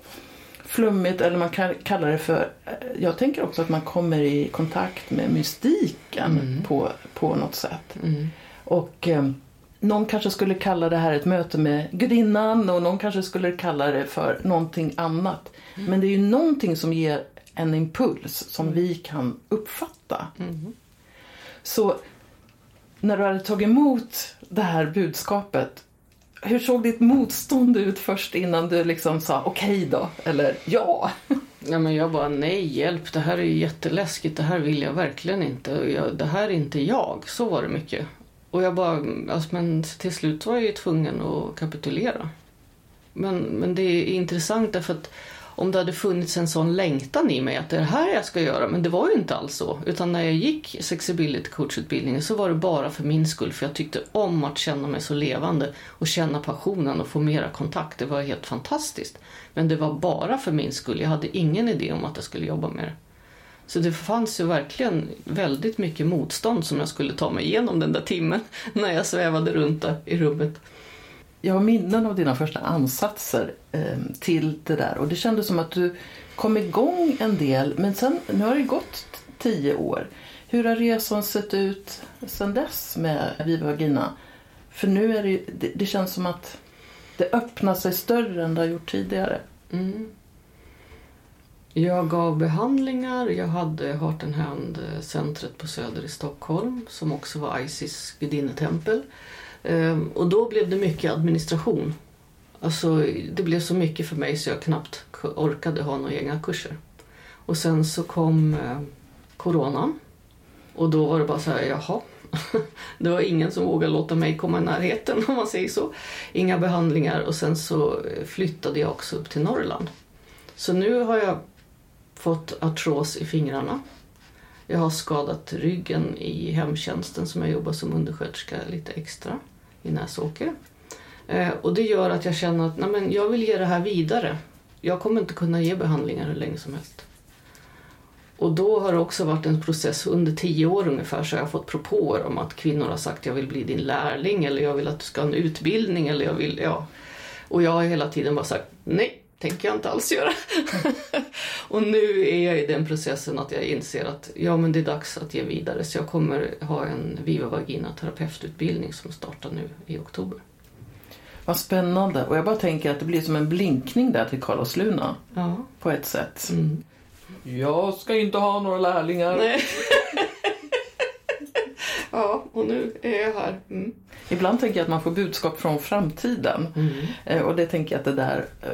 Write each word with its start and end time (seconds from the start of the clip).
flummigt 0.73 1.21
eller 1.21 1.37
man 1.37 1.49
kan 1.49 1.75
kalla 1.83 2.07
det 2.07 2.17
för, 2.17 2.51
jag 2.99 3.17
tänker 3.17 3.43
också 3.43 3.61
att 3.61 3.69
man 3.69 3.81
kommer 3.81 4.19
i 4.19 4.47
kontakt 4.47 5.11
med 5.11 5.29
mystiken 5.33 6.31
mm. 6.31 6.63
på, 6.63 6.89
på 7.13 7.35
något 7.35 7.55
sätt. 7.55 7.97
Mm. 8.03 8.27
Och 8.63 9.07
eh, 9.07 9.29
någon 9.79 10.05
kanske 10.05 10.29
skulle 10.29 10.53
kalla 10.53 10.89
det 10.89 10.97
här 10.97 11.13
ett 11.13 11.25
möte 11.25 11.57
med 11.57 11.87
gudinnan 11.91 12.69
och 12.69 12.81
någon 12.81 12.97
kanske 12.97 13.23
skulle 13.23 13.51
kalla 13.51 13.91
det 13.91 14.05
för 14.05 14.39
någonting 14.43 14.93
annat. 14.97 15.51
Mm. 15.75 15.89
Men 15.89 15.99
det 15.99 16.07
är 16.07 16.11
ju 16.11 16.17
någonting 16.17 16.75
som 16.75 16.93
ger 16.93 17.23
en 17.55 17.73
impuls 17.73 18.37
som 18.49 18.67
mm. 18.67 18.79
vi 18.79 18.95
kan 18.95 19.39
uppfatta. 19.49 20.27
Mm. 20.39 20.73
Så 21.63 21.95
när 22.99 23.17
du 23.17 23.23
hade 23.23 23.39
tagit 23.39 23.67
emot 23.67 24.35
det 24.49 24.61
här 24.61 24.85
budskapet, 24.85 25.83
hur 26.43 26.59
såg 26.59 26.83
ditt 26.83 26.99
motstånd 26.99 27.77
ut 27.77 27.99
först 27.99 28.35
innan 28.35 28.69
du 28.69 28.83
liksom 28.83 29.21
sa 29.21 29.43
okej 29.45 29.77
okay 29.77 29.85
då, 29.85 30.09
eller 30.23 30.55
ja? 30.65 31.11
Ja, 31.67 31.79
men 31.79 31.95
jag 31.95 32.11
bara 32.11 32.29
nej, 32.29 32.77
hjälp, 32.77 33.13
det 33.13 33.19
här 33.19 33.37
är 33.37 33.43
ju 33.43 33.57
jätteläskigt, 33.57 34.37
det 34.37 34.43
här 34.43 34.59
vill 34.59 34.81
jag 34.81 34.93
verkligen 34.93 35.43
inte, 35.43 35.71
jag, 35.71 36.15
det 36.15 36.25
här 36.25 36.43
är 36.43 36.49
inte 36.49 36.81
jag. 36.81 37.23
Så 37.27 37.49
var 37.49 37.61
det 37.61 37.67
mycket. 37.67 38.05
Och 38.49 38.63
jag 38.63 38.73
bara, 38.73 39.05
alltså, 39.29 39.49
men 39.51 39.83
till 39.83 40.13
slut 40.13 40.45
var 40.45 40.53
jag 40.53 40.63
ju 40.63 40.71
tvungen 40.71 41.21
att 41.21 41.55
kapitulera. 41.55 42.29
Men, 43.13 43.37
men 43.37 43.75
det 43.75 43.81
är 43.81 44.03
intressant 44.03 44.73
därför 44.73 44.93
att 44.93 45.09
om 45.55 45.71
det 45.71 45.77
hade 45.77 45.93
funnits 45.93 46.37
en 46.37 46.47
sån 46.47 46.75
längtan 46.75 47.31
i 47.31 47.41
mig 47.41 47.57
att 47.57 47.69
det 47.69 47.75
är 47.75 47.79
det 47.79 47.85
här 47.85 48.13
jag 48.13 48.25
ska 48.25 48.41
göra, 48.41 48.67
men 48.67 48.83
det 48.83 48.89
var 48.89 49.09
ju 49.09 49.15
inte 49.15 49.35
alls 49.35 49.55
så. 49.55 49.79
Utan 49.85 50.11
när 50.11 50.23
jag 50.23 50.33
gick 50.33 50.77
Sexibility 50.79 51.49
coachutbildningen 51.49 52.21
så 52.21 52.35
var 52.35 52.49
det 52.49 52.55
bara 52.55 52.89
för 52.89 53.03
min 53.03 53.27
skull, 53.27 53.53
för 53.53 53.65
jag 53.65 53.75
tyckte 53.75 54.03
om 54.11 54.43
att 54.43 54.57
känna 54.57 54.87
mig 54.87 55.01
så 55.01 55.13
levande 55.13 55.73
och 55.87 56.07
känna 56.07 56.39
passionen 56.39 57.01
och 57.01 57.07
få 57.07 57.19
mera 57.19 57.49
kontakt. 57.49 57.97
Det 57.97 58.05
var 58.05 58.21
helt 58.21 58.45
fantastiskt. 58.45 59.17
Men 59.53 59.67
det 59.67 59.75
var 59.75 59.93
bara 59.93 60.37
för 60.37 60.51
min 60.51 60.71
skull, 60.71 61.01
jag 61.01 61.09
hade 61.09 61.37
ingen 61.37 61.69
idé 61.69 61.91
om 61.91 62.05
att 62.05 62.15
jag 62.15 62.23
skulle 62.23 62.45
jobba 62.45 62.69
med 62.69 62.83
det. 62.83 62.93
Så 63.67 63.79
det 63.79 63.91
fanns 63.91 64.39
ju 64.39 64.45
verkligen 64.45 65.09
väldigt 65.23 65.77
mycket 65.77 66.05
motstånd 66.05 66.65
som 66.65 66.79
jag 66.79 66.87
skulle 66.87 67.13
ta 67.13 67.29
mig 67.29 67.45
igenom 67.45 67.79
den 67.79 67.91
där 67.91 68.01
timmen 68.01 68.41
när 68.73 68.91
jag 68.91 69.05
svävade 69.05 69.51
runt 69.51 69.85
i 70.05 70.17
rummet 70.17 70.59
jag 71.45 71.53
har 71.53 71.61
minnen 71.61 72.05
av 72.05 72.15
dina 72.15 72.35
första 72.35 72.59
ansatser 72.59 73.53
eh, 73.71 73.97
till 74.19 74.59
det 74.63 74.75
där 74.75 74.97
och 74.97 75.07
det 75.07 75.15
kändes 75.15 75.47
som 75.47 75.59
att 75.59 75.71
du 75.71 75.95
kom 76.35 76.57
igång 76.57 77.17
en 77.19 77.37
del 77.37 77.73
men 77.77 77.93
sen, 77.93 78.19
nu 78.27 78.45
har 78.45 78.55
det 78.55 78.61
gått 78.61 79.05
tio 79.37 79.75
år. 79.75 80.07
Hur 80.47 80.63
har 80.63 80.75
resan 80.75 81.23
sett 81.23 81.53
ut 81.53 82.01
sen 82.27 82.53
dess 82.53 82.97
med 82.97 83.43
Viva 83.45 83.65
Vagina? 83.65 84.13
För 84.69 84.87
nu 84.87 85.17
är 85.17 85.23
det, 85.23 85.43
det, 85.59 85.71
det 85.75 85.85
känns 85.85 86.13
som 86.13 86.25
att 86.25 86.57
det 87.17 87.33
öppnar 87.33 87.75
sig 87.75 87.93
större 87.93 88.43
än 88.43 88.55
det 88.55 88.61
har 88.61 88.67
gjort 88.67 88.91
tidigare. 88.91 89.41
Mm. 89.71 90.11
Jag 91.73 92.09
gav 92.09 92.37
behandlingar. 92.37 93.29
Jag 93.29 93.47
hade 93.47 93.93
Heart 93.93 94.23
and 94.23 94.35
Hand-centret 94.35 95.51
eh, 95.51 95.57
på 95.57 95.67
Söder 95.67 96.05
i 96.05 96.09
Stockholm 96.09 96.85
som 96.89 97.11
också 97.11 97.39
var 97.39 97.59
Isis 97.59 98.15
gudinnetempel. 98.19 99.03
Ehm, 99.63 100.07
och 100.13 100.27
då 100.27 100.49
blev 100.49 100.69
det 100.69 100.75
mycket 100.75 101.11
administration. 101.11 101.93
Alltså, 102.59 102.95
det 103.31 103.43
blev 103.43 103.59
så 103.59 103.73
mycket 103.73 104.07
för 104.07 104.15
mig 104.15 104.37
så 104.37 104.49
jag 104.49 104.61
knappt 104.61 105.05
orkade 105.35 105.81
ha 105.81 105.97
några 105.97 106.13
egna 106.13 106.39
kurser. 106.39 106.77
Och 107.45 107.57
sen 107.57 107.85
så 107.85 108.03
kom 108.03 108.53
eh, 108.53 108.81
coronan. 109.37 109.99
Och 110.75 110.89
då 110.89 111.05
var 111.05 111.19
det 111.19 111.25
bara 111.25 111.39
så 111.39 111.51
här, 111.51 111.63
jaha. 111.63 112.01
det 112.97 113.09
var 113.09 113.21
ingen 113.21 113.51
som 113.51 113.65
vågade 113.65 113.93
låta 113.93 114.15
mig 114.15 114.37
komma 114.37 114.57
i 114.57 114.61
närheten 114.61 115.23
om 115.27 115.35
man 115.35 115.47
säger 115.47 115.69
så. 115.69 115.93
Inga 116.31 116.57
behandlingar 116.57 117.21
och 117.21 117.35
sen 117.35 117.55
så 117.55 118.05
eh, 118.05 118.23
flyttade 118.25 118.79
jag 118.79 118.91
också 118.91 119.15
upp 119.15 119.29
till 119.29 119.41
Norrland. 119.41 119.89
Så 120.55 120.73
nu 120.73 120.99
har 120.99 121.17
jag 121.17 121.39
fått 122.15 122.57
artros 122.63 123.17
i 123.17 123.25
fingrarna. 123.25 123.79
Jag 124.67 124.79
har 124.79 124.89
skadat 124.89 125.53
ryggen 125.53 126.17
i 126.17 126.51
hemtjänsten 126.51 127.27
som 127.27 127.41
jag 127.41 127.51
jobbar 127.51 127.73
som 127.73 127.93
undersköterska 127.93 128.57
lite 128.69 128.91
extra 128.91 129.39
i 129.83 129.91
Näsåker. 129.91 130.53
Eh, 131.27 131.49
och 131.61 131.73
det 131.73 131.81
gör 131.81 132.09
att 132.09 132.25
jag 132.25 132.35
känner 132.35 132.67
att 132.67 132.77
nej 132.77 132.89
men 132.89 133.11
jag 133.11 133.29
vill 133.29 133.43
ge 133.43 133.57
det 133.57 133.65
här 133.65 133.79
vidare. 133.79 134.37
Jag 134.81 134.99
kommer 134.99 135.21
inte 135.21 135.33
kunna 135.33 135.61
ge 135.61 135.75
behandlingar 135.75 136.27
hur 136.27 136.35
länge 136.35 136.57
som 136.57 136.73
helst. 136.73 137.05
Och 138.37 138.51
då 138.51 138.79
har 138.79 138.91
det 138.91 138.97
också 138.97 139.25
varit 139.25 139.45
en 139.45 139.61
process, 139.61 140.07
under 140.07 140.31
tio 140.31 140.65
år 140.65 140.87
ungefär 140.87 141.23
så 141.23 141.35
har 141.35 141.41
jag 141.41 141.51
fått 141.51 141.67
propåer 141.67 142.23
om 142.23 142.37
att 142.37 142.55
kvinnor 142.55 142.85
har 142.85 142.97
sagt 142.97 143.25
jag 143.25 143.33
vill 143.33 143.47
bli 143.47 143.63
din 143.63 143.79
lärling 143.79 144.45
eller 144.45 144.61
jag 144.61 144.73
vill 144.73 144.87
att 144.87 144.99
du 144.99 145.05
ska 145.05 145.21
ha 145.21 145.27
en 145.27 145.33
utbildning 145.33 146.07
eller 146.07 146.25
jag 146.25 146.33
vill, 146.33 146.59
ja. 146.63 146.87
Och 147.47 147.63
jag 147.63 147.71
har 147.71 147.83
hela 147.83 148.09
tiden 148.09 148.35
bara 148.35 148.45
sagt 148.45 148.65
nej, 148.83 149.22
tänker 149.43 149.67
jag 149.67 149.77
inte 149.77 149.89
alls 149.89 150.11
göra. 150.11 150.29
och 151.67 151.83
nu 151.83 152.27
är 152.29 152.45
jag 152.45 152.59
i 152.59 152.65
den 152.65 152.85
processen 152.85 153.39
att 153.39 153.51
jag 153.51 153.63
inser 153.63 154.05
att 154.05 154.31
ja, 154.35 154.57
men 154.57 154.71
det 154.71 154.79
är 154.79 154.83
dags 154.83 155.17
att 155.17 155.33
ge 155.33 155.43
vidare. 155.43 155.83
Så 155.83 155.97
jag 155.97 156.07
kommer 156.07 156.55
ha 156.61 156.85
en 156.85 157.19
Viva 157.23 157.47
Vagina 157.47 157.93
terapeututbildning 157.99 158.93
som 158.93 159.11
startar 159.11 159.51
nu 159.51 159.69
i 159.85 159.97
oktober. 159.97 160.39
Vad 161.45 161.57
spännande. 161.57 162.25
Och 162.25 162.37
jag 162.37 162.45
bara 162.45 162.55
tänker 162.55 162.91
att 162.91 162.99
det 162.99 163.05
blir 163.05 163.21
som 163.21 163.35
en 163.35 163.49
blinkning 163.49 164.11
där 164.11 164.25
till 164.25 164.41
Carlos 164.41 164.77
Luna. 164.77 165.15
Ja. 165.33 165.65
På 165.79 165.91
ett 165.91 166.05
sätt. 166.05 166.49
Mm. 166.51 166.83
Jag 167.43 167.93
ska 167.93 168.15
inte 168.15 168.37
ha 168.37 168.61
några 168.61 168.77
lärlingar. 168.77 169.37
Nej. 169.37 169.61
ja, 172.11 172.45
och 172.51 172.65
nu 172.65 172.93
är 173.01 173.21
jag 173.21 173.33
här. 173.33 173.59
Mm. 173.69 173.93
Ibland 174.29 174.59
tänker 174.59 174.77
jag 174.77 174.83
att 174.83 174.89
man 174.89 175.01
får 175.01 175.11
budskap 175.11 175.59
från 175.59 175.79
framtiden. 175.79 176.67
Mm. 176.75 176.91
Eh, 177.25 177.41
och 177.41 177.55
det 177.55 177.65
tänker 177.65 177.95
jag 177.95 177.99
att 177.99 178.05
det 178.05 178.21
där 178.21 178.45
eh, 178.61 178.69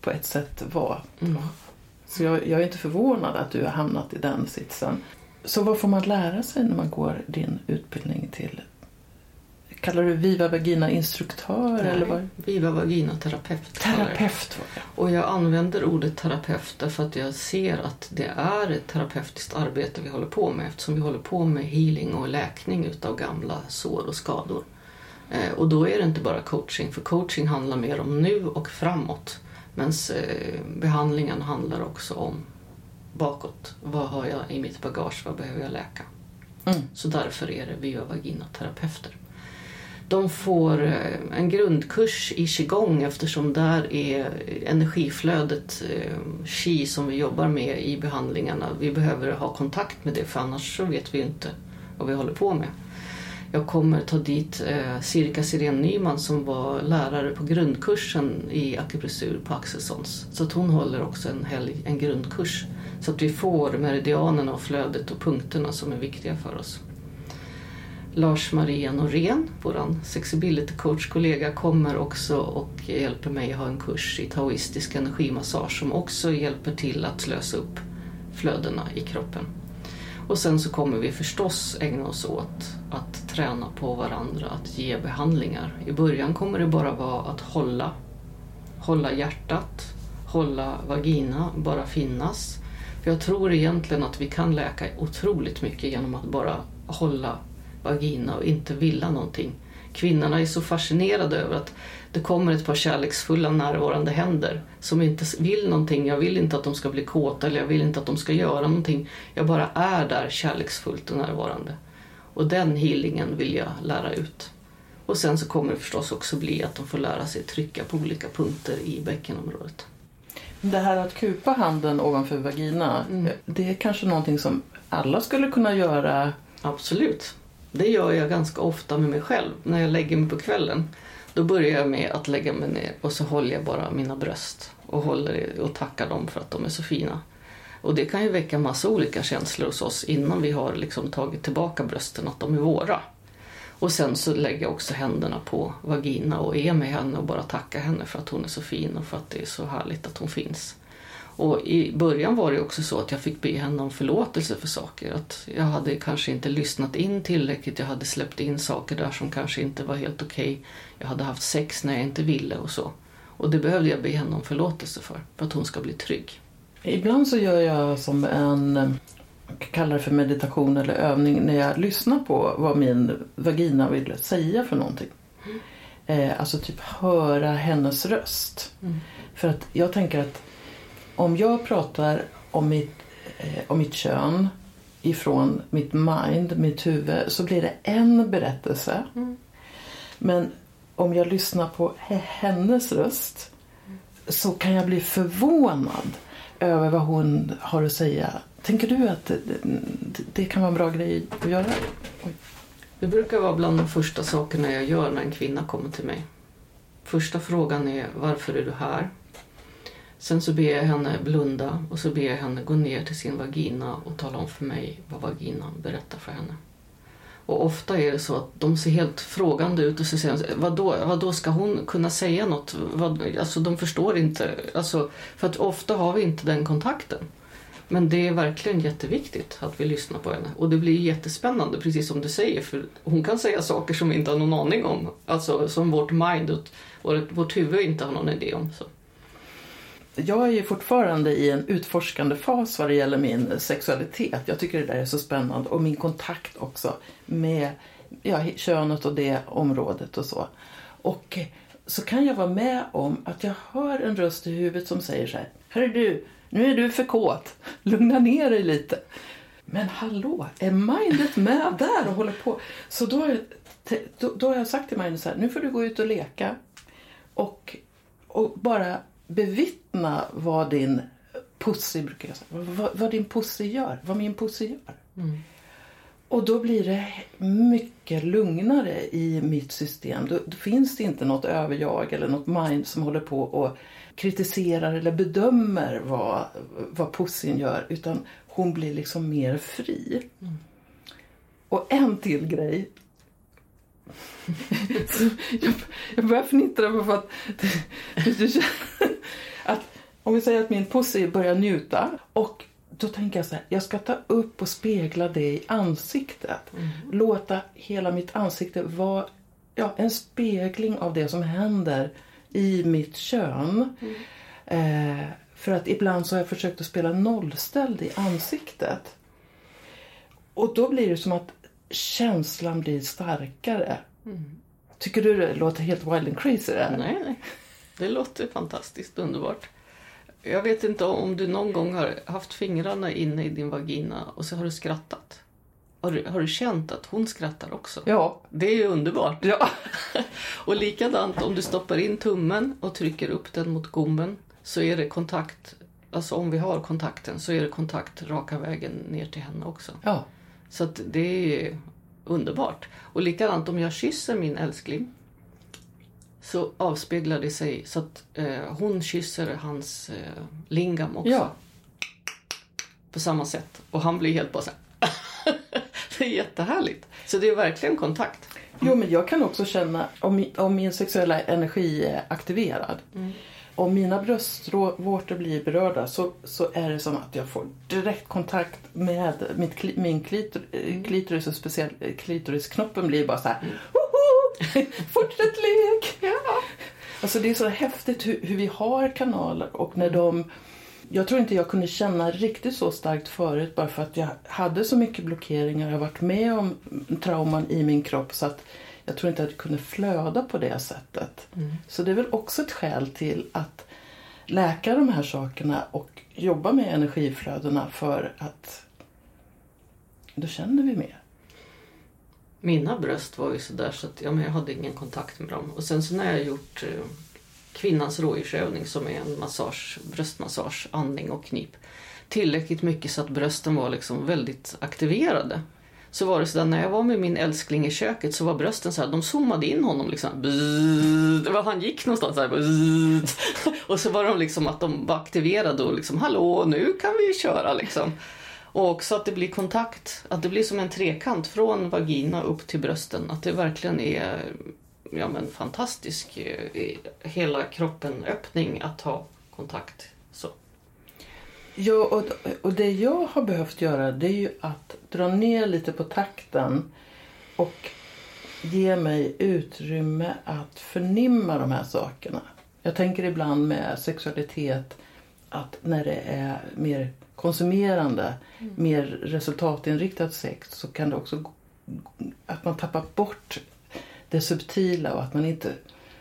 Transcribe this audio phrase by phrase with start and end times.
[0.00, 1.02] på ett sätt var.
[1.20, 1.36] Mm.
[2.06, 5.02] Så jag, jag, är inte förvånad att du har hamnat i den sitsen.
[5.44, 8.60] Så vad får man lära sig när man går din utbildning till
[9.80, 11.72] Kallar du Viva Vagina instruktör?
[11.82, 12.28] Nej, eller vad?
[12.36, 13.74] Viva Vagina terapeut.
[13.74, 14.80] Terapeut var det.
[14.94, 20.00] Och jag använder ordet terapeut därför att jag ser att det är ett terapeutiskt arbete
[20.00, 24.06] vi håller på med eftersom vi håller på med healing och läkning utav gamla sår
[24.06, 24.64] och skador.
[25.30, 28.68] Eh, och då är det inte bara coaching, för coaching handlar mer om nu och
[28.68, 29.40] framåt.
[29.74, 32.34] Men eh, behandlingen handlar också om
[33.12, 33.74] bakåt.
[33.82, 35.22] Vad har jag i mitt bagage?
[35.26, 36.02] Vad behöver jag läka?
[36.64, 36.80] Mm.
[36.94, 39.16] Så därför är det vaginaterapeuter.
[40.08, 44.30] De får eh, en grundkurs i qigong eftersom där är
[44.66, 48.66] energiflödet eh, qi som vi jobbar med i behandlingarna.
[48.80, 51.48] Vi behöver ha kontakt med det för annars så vet vi inte
[51.98, 52.68] vad vi håller på med.
[53.52, 59.40] Jag kommer ta dit eh, Sirka Sirén Nyman som var lärare på grundkursen i akupressur
[59.44, 60.26] på Axelssons.
[60.32, 62.64] Så att hon håller också en, helg, en grundkurs.
[63.00, 66.80] Så att vi får meridianerna och flödet och punkterna som är viktiga för oss.
[68.14, 74.26] Lars-Maria Norén, vår sexability coach-kollega, kommer också och hjälper mig att ha en kurs i
[74.26, 77.80] taoistisk energimassage som också hjälper till att lösa upp
[78.34, 79.46] flödena i kroppen.
[80.28, 84.98] Och sen så kommer vi förstås ägna oss åt att träna på varandra, att ge
[84.98, 85.74] behandlingar.
[85.86, 87.90] I början kommer det bara vara att hålla,
[88.78, 89.94] hålla hjärtat,
[90.26, 92.58] hålla vagina, bara finnas.
[93.02, 97.38] För jag tror egentligen att vi kan läka otroligt mycket genom att bara hålla
[97.82, 99.52] vagina och inte vilja någonting.
[99.92, 101.74] Kvinnorna är så fascinerade över att
[102.12, 106.06] det kommer ett par kärleksfulla närvarande händer som inte vill någonting.
[106.06, 108.32] Jag vill inte att de ska bli kåta eller jag vill inte att de ska
[108.32, 109.08] göra någonting.
[109.34, 111.74] Jag bara är där kärleksfullt och närvarande.
[112.34, 114.50] Och den healingen vill jag lära ut.
[115.06, 117.96] Och sen så kommer det förstås också bli att de får lära sig trycka på
[117.96, 119.86] olika punkter i bäckenområdet.
[120.60, 123.32] Det här att kupa handen ovanför vagina, Mm.
[123.44, 126.32] det är kanske någonting som alla skulle kunna göra.
[126.62, 127.34] Absolut.
[127.72, 129.50] Det gör jag ganska ofta med mig själv.
[129.62, 130.88] När jag lägger mig på kvällen
[131.34, 134.70] då börjar jag med att lägga mig ner och så håller jag bara mina bröst
[134.86, 137.20] och håller och tackar dem för att de är så fina.
[137.80, 141.42] Och det kan ju väcka massa olika känslor hos oss innan vi har liksom tagit
[141.42, 143.00] tillbaka brösten, att de är våra.
[143.68, 147.42] Och sen så lägger jag också händerna på vagina och är med henne och bara
[147.42, 150.06] tackar henne för att hon är så fin och för att det är så härligt
[150.06, 150.76] att hon finns.
[151.40, 154.66] Och i början var det också så att jag fick be henne om förlåtelse för
[154.68, 155.12] saker.
[155.12, 157.78] Att jag hade kanske inte lyssnat in tillräckligt.
[157.78, 160.64] Jag hade släppt in saker där som kanske inte var helt okej.
[160.98, 162.92] Jag hade haft sex när jag inte ville och så.
[163.36, 165.20] Och det behövde jag be henne om förlåtelse för.
[165.36, 166.40] För att hon ska bli trygg.
[166.82, 168.90] Ibland så gör jag som en, eh,
[169.48, 173.88] jag kan kalla det för meditation eller övning, när jag lyssnar på vad min vagina
[173.90, 175.08] vill säga för någonting.
[176.06, 178.72] Eh, alltså typ höra hennes röst.
[178.82, 179.00] Mm.
[179.34, 180.42] För att jag tänker att
[181.16, 182.94] om jag pratar om mitt,
[183.38, 184.48] eh, om mitt kön
[185.02, 189.04] ifrån mitt mind, mitt huvud, så blir det en berättelse.
[189.16, 189.36] Mm.
[190.18, 190.52] Men
[190.96, 193.50] om jag lyssnar på he- hennes röst
[194.28, 196.08] så kan jag bli förvånad
[196.60, 198.32] över vad hon har att säga.
[198.62, 199.38] Tänker du att det,
[200.32, 201.66] det- kan vara en bra grej att göra?
[202.24, 202.32] Oj.
[203.00, 206.22] Det brukar vara bland de första sakerna jag gör när en kvinna kommer till mig.
[207.04, 209.10] Första frågan är varför är du här?
[210.18, 213.38] Sen så ber jag henne blunda och så ber jag henne gå ner till sin
[213.38, 216.54] vagina och tala om för mig vad vaginan berättar för henne.
[217.50, 220.54] Och ofta är det så att de ser helt frågande ut och så säger de,
[220.54, 222.76] vadå, vadå ska hon kunna säga något?
[222.94, 224.54] Vad, alltså de förstår inte.
[224.74, 227.18] Alltså, för att ofta har vi inte den kontakten.
[227.88, 230.48] Men det är verkligen jätteviktigt att vi lyssnar på henne.
[230.56, 232.62] Och det blir jättespännande, precis som du säger.
[232.62, 235.10] För hon kan säga saker som vi inte har någon aning om.
[235.26, 238.70] Alltså som vårt mind och vårt, huvud inte har någon idé om.
[238.78, 238.84] Så.
[240.14, 244.42] Jag är ju fortfarande i en utforskande fas vad det gäller min sexualitet.
[244.44, 246.96] Jag tycker det där är så spännande och min kontakt också
[247.26, 247.70] med
[248.22, 250.48] ja, könet och det området och så.
[251.02, 251.38] Och
[251.86, 255.26] så kan jag vara med om att jag hör en röst i huvudet som säger
[255.26, 255.48] så här.
[255.68, 257.54] Hörru du, nu är du för kåt.
[257.82, 258.98] Lugna ner dig lite.
[259.64, 262.60] Men hallå, är mindet med där och håller på?
[262.88, 263.38] Så då har jag,
[264.18, 266.06] då, då har jag sagt till mindet så här, nu får du gå ut och
[266.06, 266.56] leka.
[267.34, 267.76] Och,
[268.26, 268.96] och bara
[269.26, 269.79] bevittna
[270.32, 271.00] vad din
[271.58, 274.94] pussy, brukar jag säga, vad, vad din pussy gör, vad min pussy gör.
[276.28, 277.12] Och då blir det
[277.46, 280.28] mycket lugnare i mitt system.
[280.28, 283.76] Då, då finns det inte något överjag eller något mind som håller på och
[284.14, 286.44] kritiserar eller bedömer vad,
[286.90, 287.86] vad pussyn gör.
[287.88, 290.28] Utan hon blir liksom mer fri.
[291.68, 292.90] Och en till grej.
[295.60, 295.72] Jag,
[296.16, 297.30] jag börjar fnittra för att,
[298.36, 298.56] känner
[299.00, 299.09] att
[300.22, 303.82] om vi säger att min pussy börjar njuta och då tänker jag så här, jag
[303.82, 306.60] ska ta upp och spegla det i ansiktet.
[307.12, 309.26] Låta hela mitt ansikte vara
[309.74, 312.10] ja, en spegling av det som händer
[312.48, 313.96] i mitt kön.
[314.66, 319.16] Eh, för att ibland så har jag försökt att spela nollställd i ansiktet.
[320.54, 321.52] Och då blir det som att
[321.90, 323.98] känslan blir starkare.
[324.98, 326.94] Tycker du det låter helt wild and crazy det?
[326.98, 327.40] Nej, nej.
[327.98, 329.68] Det låter fantastiskt underbart.
[330.42, 334.44] Jag vet inte om du någon gång har haft fingrarna inne i din vagina och
[334.44, 335.40] så har du skrattat.
[336.00, 338.02] Har du, har du känt att hon skrattar också?
[338.04, 338.40] Ja.
[338.48, 339.44] Det är ju underbart.
[339.44, 339.68] Ja.
[340.64, 344.96] och likadant om du stoppar in tummen och trycker upp den mot gommen så är
[344.96, 345.74] det kontakt,
[346.10, 349.92] alltså om vi har kontakten så är det kontakt raka vägen ner till henne också.
[350.02, 350.24] Ja.
[350.68, 351.78] Så det är
[352.24, 352.88] underbart.
[352.96, 355.14] Och likadant om jag kysser min älskling
[356.42, 361.30] så avspeglar det sig så att eh, hon kysser hans eh, lingam också.
[361.30, 361.52] Ja.
[363.12, 363.82] På samma sätt.
[363.90, 364.70] Och han blir helt bara så.
[366.18, 367.06] Det är jättehärligt.
[367.26, 368.48] Så det är verkligen kontakt.
[368.80, 372.98] Jo, men jag kan också känna om, om min sexuella energi är aktiverad.
[373.74, 378.80] Om mina bröstvårtor blir berörda så, så är det som att jag får direkt kontakt
[378.92, 383.58] med mitt, min klitor, eh, klitoris och speciellt klitorisknoppen blir bara så här.
[383.92, 383.99] Woho!
[385.12, 386.32] Fortsätt lek!
[387.22, 390.44] Alltså det är så häftigt hur, hur vi har kanaler och när de
[391.12, 394.84] jag tror inte jag kunde känna riktigt så starkt förut bara för att jag hade
[394.84, 395.86] så mycket blockeringar.
[395.86, 396.76] Jag har varit med om
[397.22, 398.64] trauman i min kropp så att
[399.04, 401.48] jag tror inte att jag kunde flöda på det sättet.
[401.88, 403.86] Så det är väl också ett skäl till att
[404.46, 408.86] läka de här sakerna och jobba med energiflödena för att
[410.34, 411.19] då känner vi mer.
[412.60, 415.72] Mina bröst var ju sådär så att ja, men jag hade ingen kontakt med dem.
[415.76, 417.04] Och sen så när jag gjort eh,
[417.72, 421.76] kvinnans rådjursövning som är en massage, bröstmassage, andning och knip.
[422.28, 425.60] Tillräckligt mycket så att brösten var liksom väldigt aktiverade.
[426.10, 428.92] Så var det sådär när jag var med min älskling i köket så var brösten
[428.92, 430.30] så här, de zoomade in honom liksom.
[430.42, 433.36] Bzzz, var han gick någonstans så här, bzzz.
[433.86, 437.34] Och så var de liksom att de var aktiverade och liksom hallå nu kan vi
[437.34, 438.12] köra liksom.
[438.72, 442.66] Och också att det blir kontakt, att det blir som en trekant från vagina upp
[442.66, 443.30] till brösten.
[443.30, 444.52] Att det verkligen är
[445.10, 450.08] ja, men fantastisk eh, hela kroppen öppning att ha kontakt.
[450.32, 450.48] Så.
[451.74, 452.24] Ja, och,
[452.62, 456.92] och det jag har behövt göra det är ju att dra ner lite på takten
[457.56, 457.90] och
[458.62, 462.40] ge mig utrymme att förnimma de här sakerna.
[462.82, 464.96] Jag tänker ibland med sexualitet
[465.48, 468.34] att när det är mer konsumerande,
[468.76, 471.44] mer resultatinriktat sex så kan det också
[472.46, 473.60] att man tappar bort
[474.28, 475.72] det subtila och att man inte